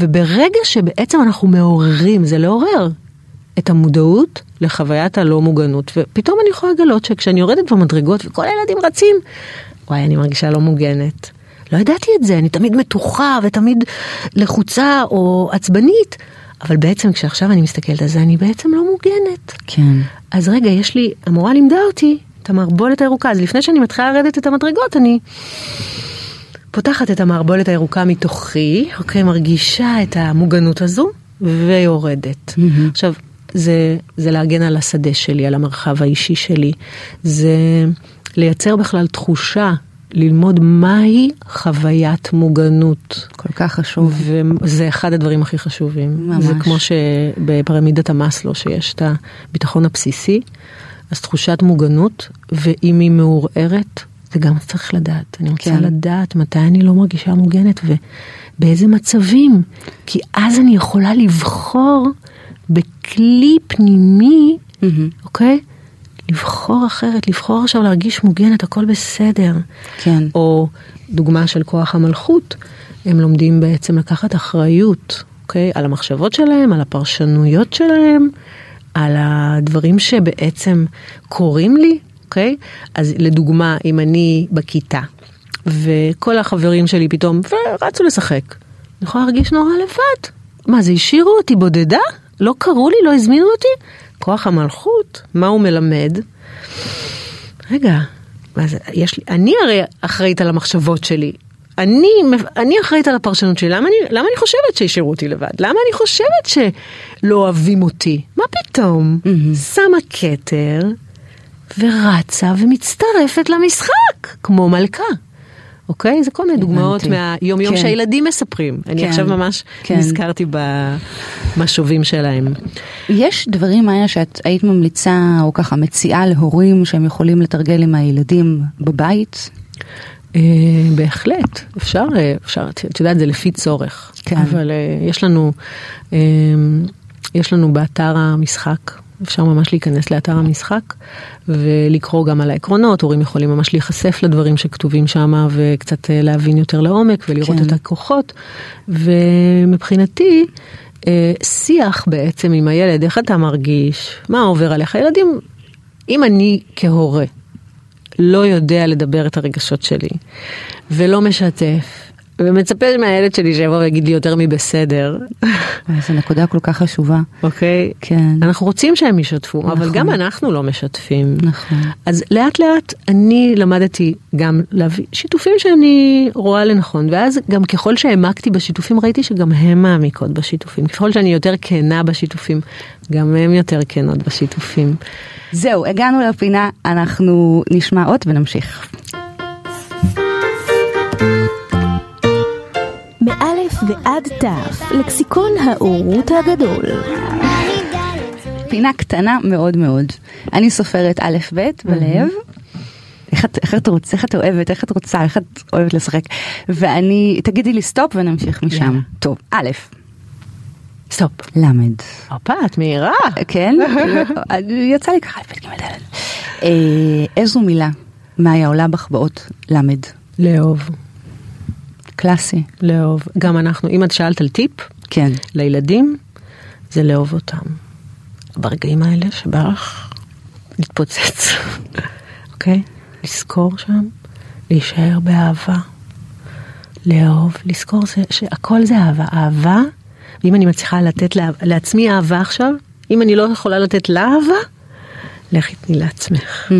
[0.00, 2.88] וברגע שבעצם אנחנו מעוררים, זה לעורר
[3.58, 9.16] את המודעות לחוויית הלא מוגנות, ופתאום אני יכולה לגלות שכשאני יורדת במדרגות וכל הילדים רצים,
[9.88, 11.30] וואי, אני מרגישה לא מוגנת.
[11.72, 13.84] לא ידעתי את זה, אני תמיד מתוחה ותמיד
[14.34, 16.16] לחוצה או עצבנית,
[16.62, 19.52] אבל בעצם כשעכשיו אני מסתכלת על זה, אני בעצם לא מוגנת.
[19.66, 19.96] כן.
[20.30, 24.38] אז רגע, יש לי, המורה לימדה אותי את המערבולת הירוקה, אז לפני שאני מתחילה לרדת
[24.38, 25.18] את המדרגות, אני
[26.70, 32.54] פותחת את המערבולת הירוקה מתוכי, אוקיי, מרגישה את המוגנות הזו, ויורדת.
[32.56, 32.88] מהמם.
[32.88, 33.12] עכשיו,
[33.54, 36.72] זה, זה להגן על השדה שלי, על המרחב האישי שלי.
[37.22, 37.56] זה
[38.36, 39.74] לייצר בכלל תחושה,
[40.12, 43.28] ללמוד מהי חוויית מוגנות.
[43.36, 44.22] כל כך חשוב.
[44.60, 46.28] וזה אחד הדברים הכי חשובים.
[46.28, 46.44] ממש.
[46.44, 49.02] זה כמו שבפירמידת המאסלו, שיש את
[49.48, 50.40] הביטחון הבסיסי,
[51.10, 55.36] אז תחושת מוגנות, ואם היא מעורערת, זה גם צריך לדעת.
[55.40, 55.82] אני רוצה כן.
[55.82, 59.62] לדעת מתי אני לא מרגישה מוגנת ובאיזה מצבים.
[60.06, 62.08] כי אז אני יכולה לבחור
[62.70, 65.08] בכלי פנימי, מהמם.
[65.24, 65.60] אוקיי?
[66.30, 69.52] לבחור אחרת, לבחור עכשיו להרגיש מוגנת, הכל בסדר.
[70.02, 70.22] כן.
[70.34, 70.68] או
[71.10, 72.54] דוגמה של כוח המלכות,
[73.04, 75.70] הם לומדים בעצם לקחת אחריות, אוקיי?
[75.74, 78.28] על המחשבות שלהם, על הפרשנויות שלהם,
[78.94, 80.84] על הדברים שבעצם
[81.28, 82.56] קורים לי, אוקיי?
[82.94, 85.00] אז לדוגמה, אם אני בכיתה,
[85.66, 87.40] וכל החברים שלי פתאום
[87.82, 88.54] רצו לשחק,
[89.00, 90.30] אני יכולה להרגיש נורא לבד.
[90.66, 91.98] מה, זה השאירו אותי בודדה?
[92.40, 92.96] לא קראו לי?
[93.04, 93.84] לא הזמינו אותי?
[94.18, 96.18] כוח המלכות, מה הוא מלמד?
[97.70, 97.98] רגע,
[98.66, 101.32] זה, יש לי, אני הרי אחראית על המחשבות שלי.
[101.78, 102.08] אני,
[102.56, 105.60] אני אחראית על הפרשנות שלי, למה אני, למה אני חושבת שהשאירו אותי לבד?
[105.60, 108.22] למה אני חושבת שלא אוהבים אותי?
[108.36, 109.18] מה פתאום?
[109.24, 109.54] מהמם.
[109.54, 110.80] שמה כתר
[111.78, 115.04] ורצה ומצטרפת למשחק, כמו מלכה.
[115.88, 116.22] אוקיי?
[116.24, 117.16] זה כל מיני דוגמאות הבנתי.
[117.40, 117.80] מהיום יום כן.
[117.80, 118.80] שהילדים מספרים.
[118.86, 119.96] אני כן, עכשיו ממש כן.
[119.98, 120.44] נזכרתי
[121.56, 122.48] במשובים שלהם.
[123.08, 128.62] יש דברים, מאיה, שאת היית ממליצה, או ככה מציעה להורים שהם יכולים לתרגל עם הילדים
[128.80, 129.50] בבית?
[130.36, 130.40] אה,
[130.94, 134.12] בהחלט, אפשר, אה, אפשר, את יודעת, זה לפי צורך.
[134.24, 134.36] כן.
[134.36, 135.52] אבל אה, יש לנו,
[136.12, 136.18] אה,
[137.34, 140.94] יש לנו באתר המשחק, אפשר ממש להיכנס לאתר המשחק
[141.48, 146.80] ולקרוא גם על העקרונות, הורים יכולים ממש להיחשף לדברים שכתובים שם וקצת אה, להבין יותר
[146.80, 147.64] לעומק ולראות כן.
[147.66, 148.32] את הכוחות.
[148.88, 150.46] ומבחינתי,
[151.06, 154.94] אה, שיח בעצם עם הילד, איך אתה מרגיש, מה עובר עליך.
[154.94, 155.40] ילדים,
[156.08, 157.24] אם אני כהורה
[158.18, 160.08] לא יודע לדבר את הרגשות שלי,
[160.90, 162.07] ולא משתף,
[162.38, 165.18] ומצפה מהילד שלי שיבוא ויגיד לי יותר מבסדר,
[166.08, 167.20] זו נקודה כל כך חשובה.
[167.42, 167.92] אוקיי?
[168.00, 168.42] כן.
[168.42, 169.92] אנחנו רוצים שהם ישתפו, אבל נכון.
[169.92, 171.36] גם אנחנו לא משתפים.
[171.42, 171.78] נכון.
[172.06, 178.50] אז לאט לאט אני למדתי גם להביא שיתופים שאני רואה לנכון, ואז גם ככל שהעמקתי
[178.50, 180.86] בשיתופים ראיתי שגם הן מעמיקות בשיתופים.
[180.86, 182.60] ככל שאני יותר כנה בשיתופים,
[183.12, 184.94] גם הן יותר כנות בשיתופים.
[185.52, 188.88] זהו, הגענו לפינה, אנחנו נשמע עוד ונמשיך.
[193.28, 196.84] מאלף ועד תף, לקסיקון האורות הגדול.
[198.68, 200.06] פינה קטנה מאוד מאוד.
[200.52, 202.28] אני סופרת א' ב' בלב.
[203.32, 206.20] איך את, איך את רוצה, איך את אוהבת, איך את רוצה, איך את אוהבת לשחק.
[206.68, 208.84] ואני, תגידי לי סטופ ונמשיך משם.
[208.84, 208.98] יאללה.
[209.18, 209.68] טוב, א',
[211.10, 211.32] סטופ.
[211.56, 211.92] למד.
[212.30, 213.12] הופה, את מהירה.
[213.48, 213.76] כן?
[214.94, 215.98] יצא לי ככה, ב', ג', ד'.
[216.62, 216.70] אה,
[217.36, 217.88] איזו מילה
[218.38, 220.00] מאיה עולה בך באות למד.
[220.38, 220.90] לאהוב,
[222.18, 222.62] קלאסי.
[222.82, 223.22] לאהוב.
[223.38, 224.70] גם אנחנו, אם את שאלת על טיפ
[225.10, 225.32] כן.
[225.54, 226.16] לילדים,
[226.92, 227.58] זה לאהוב אותם.
[228.56, 230.10] ברגעים האלה שבא לך
[230.78, 231.48] להתפוצץ,
[232.52, 232.82] אוקיי?
[233.24, 234.04] לזכור שם,
[234.70, 235.76] להישאר באהבה,
[237.06, 239.24] לאהוב, לזכור זה, שהכל זה אהבה.
[239.32, 239.80] אהבה,
[240.44, 242.72] ואם אני מצליחה לתת לה, לעצמי אהבה עכשיו,
[243.10, 244.60] אם אני לא יכולה לתת לה אהבה,
[245.52, 246.72] לכי תני לעצמך.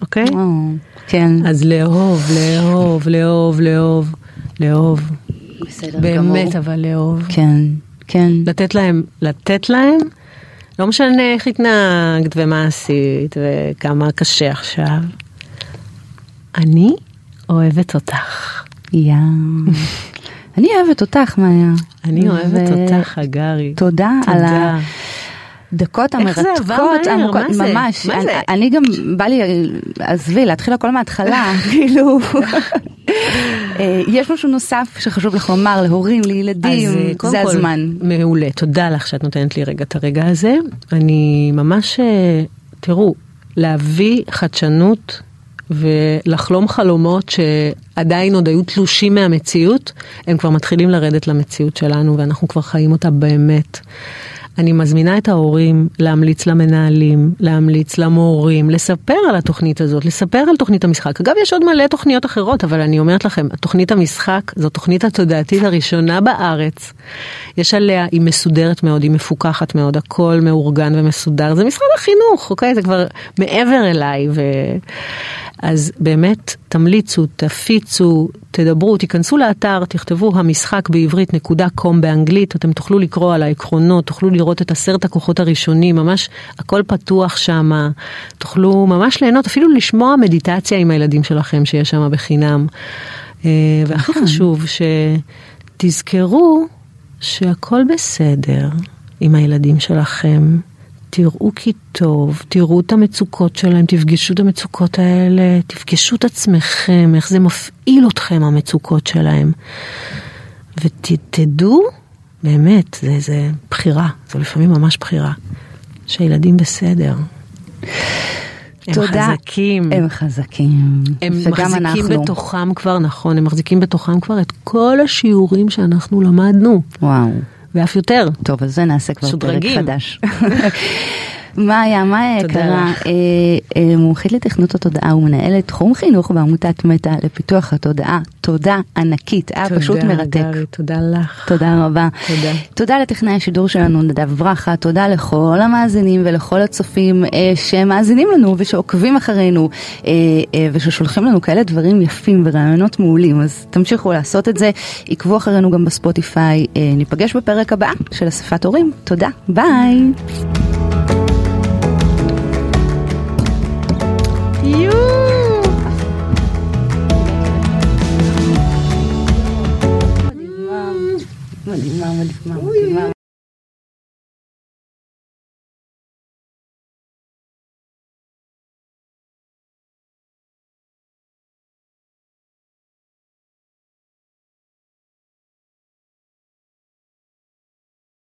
[0.00, 0.24] אוקיי?
[0.24, 0.72] וואו,
[1.06, 1.46] כן.
[1.46, 4.14] אז לאהוב, לאהוב, לאהוב, לאהוב,
[4.60, 5.00] לאהוב.
[5.60, 7.22] בסדר באמת אבל לאהוב.
[7.28, 7.56] כן.
[8.06, 8.30] כן.
[8.46, 9.98] לתת להם, לתת להם,
[10.78, 14.98] לא משנה איך התנהגת ומה עשית וכמה קשה עכשיו.
[16.56, 16.90] אני
[17.48, 18.62] אוהבת אותך.
[18.92, 19.14] יא.
[20.58, 21.72] אני אוהבת אותך, מאיה.
[22.04, 23.74] אני אוהבת אותך, הגרי.
[23.76, 24.78] תודה על תודה.
[25.72, 26.10] הדקות
[27.04, 27.62] זה המרתקות, זה?
[27.72, 28.06] ממש.
[28.06, 28.40] מה אני- זה?
[28.48, 28.82] אני גם,
[29.16, 29.40] בא לי,
[30.00, 32.18] עזבי, להתחיל הכל מההתחלה, כאילו.
[33.78, 37.90] אה, יש משהו נוסף שחשוב לך לומר להורים, לילדים, אה, זה כל, הזמן.
[38.02, 40.54] מעולה, תודה לך שאת נותנת לי רגע את הרגע הזה.
[40.92, 42.42] אני ממש, אה,
[42.80, 43.14] תראו,
[43.56, 45.20] להביא חדשנות
[45.70, 49.92] ולחלום חלומות שעדיין עוד היו תלושים מהמציאות,
[50.26, 53.80] הם כבר מתחילים לרדת למציאות שלנו ואנחנו כבר חיים אותה באמת.
[54.58, 60.84] אני מזמינה את ההורים להמליץ למנהלים, להמליץ למורים, לספר על התוכנית הזאת, לספר על תוכנית
[60.84, 61.20] המשחק.
[61.20, 65.62] אגב, יש עוד מלא תוכניות אחרות, אבל אני אומרת לכם, תוכנית המשחק זו תוכנית התודעתית
[65.62, 66.92] הראשונה בארץ.
[67.56, 71.54] יש עליה, היא מסודרת מאוד, היא מפוקחת מאוד, הכל מאורגן ומסודר.
[71.54, 72.74] זה משרד החינוך, אוקיי?
[72.74, 73.06] זה כבר
[73.38, 74.28] מעבר אליי.
[74.30, 74.42] ו...
[75.62, 82.98] אז באמת, תמליצו, תפיצו, תדברו, תיכנסו לאתר, תכתבו המשחק בעברית נקודה קום באנגלית, אתם תוכלו
[82.98, 86.28] לקרוא על העקרונות, תוכלו לראות את עשרת הכוחות הראשונים, ממש
[86.58, 87.90] הכל פתוח שם,
[88.38, 92.66] תוכלו ממש ליהנות, אפילו לשמוע מדיטציה עם הילדים שלכם שיש שם בחינם.
[93.44, 93.50] אה,
[93.86, 94.64] והכי חשוב,
[95.76, 96.66] שתזכרו
[97.20, 98.68] שהכל בסדר
[99.20, 100.56] עם הילדים שלכם.
[101.16, 107.28] תראו כי טוב, תראו את המצוקות שלהם, תפגשו את המצוקות האלה, תפגשו את עצמכם, איך
[107.28, 109.52] זה מפעיל אתכם המצוקות שלהם.
[110.84, 111.82] ותדעו,
[112.42, 115.32] באמת, זה, זה בחירה, זה לפעמים ממש בחירה,
[116.06, 117.14] שהילדים בסדר.
[118.86, 119.28] הם תודה.
[119.32, 119.92] חזקים.
[119.92, 121.04] הם חזקים.
[121.22, 122.22] הם מחזיקים אנחנו.
[122.22, 127.30] בתוכם כבר, נכון, הם מחזיקים בתוכם כבר את כל השיעורים שאנחנו למדנו, וואו.
[127.76, 128.28] ואף יותר.
[128.44, 129.62] טוב, על זה נעשה כבר פרק.
[129.76, 130.20] חדש.
[131.58, 132.92] מאיה, מאיה תודה יקרה.
[133.06, 133.12] אה,
[133.76, 138.20] אה, מומחית לתכנות התודעה ומנהלת תחום חינוך בעמותת מטא לפיתוח התודעה.
[138.40, 140.44] תודה ענקית, היה פשוט מרתק.
[140.70, 141.44] תודה לך.
[141.48, 142.08] תודה רבה.
[142.26, 142.52] תודה.
[142.74, 149.16] תודה לטכנאי השידור שלנו נדב ברכה, תודה לכל המאזינים ולכל הצופים אה, שמאזינים לנו ושעוקבים
[149.16, 149.68] אחרינו
[150.72, 154.70] וששולחים לנו כאלה דברים יפים ורעיונות מעולים, אז תמשיכו לעשות את זה,
[155.08, 160.12] עקבו אחרינו גם בספוטיפיי, ניפגש בפרק הבא של אספת הורים, תודה, ביי.
[171.76, 172.65] מדהימה, מדהימה, מדהימה.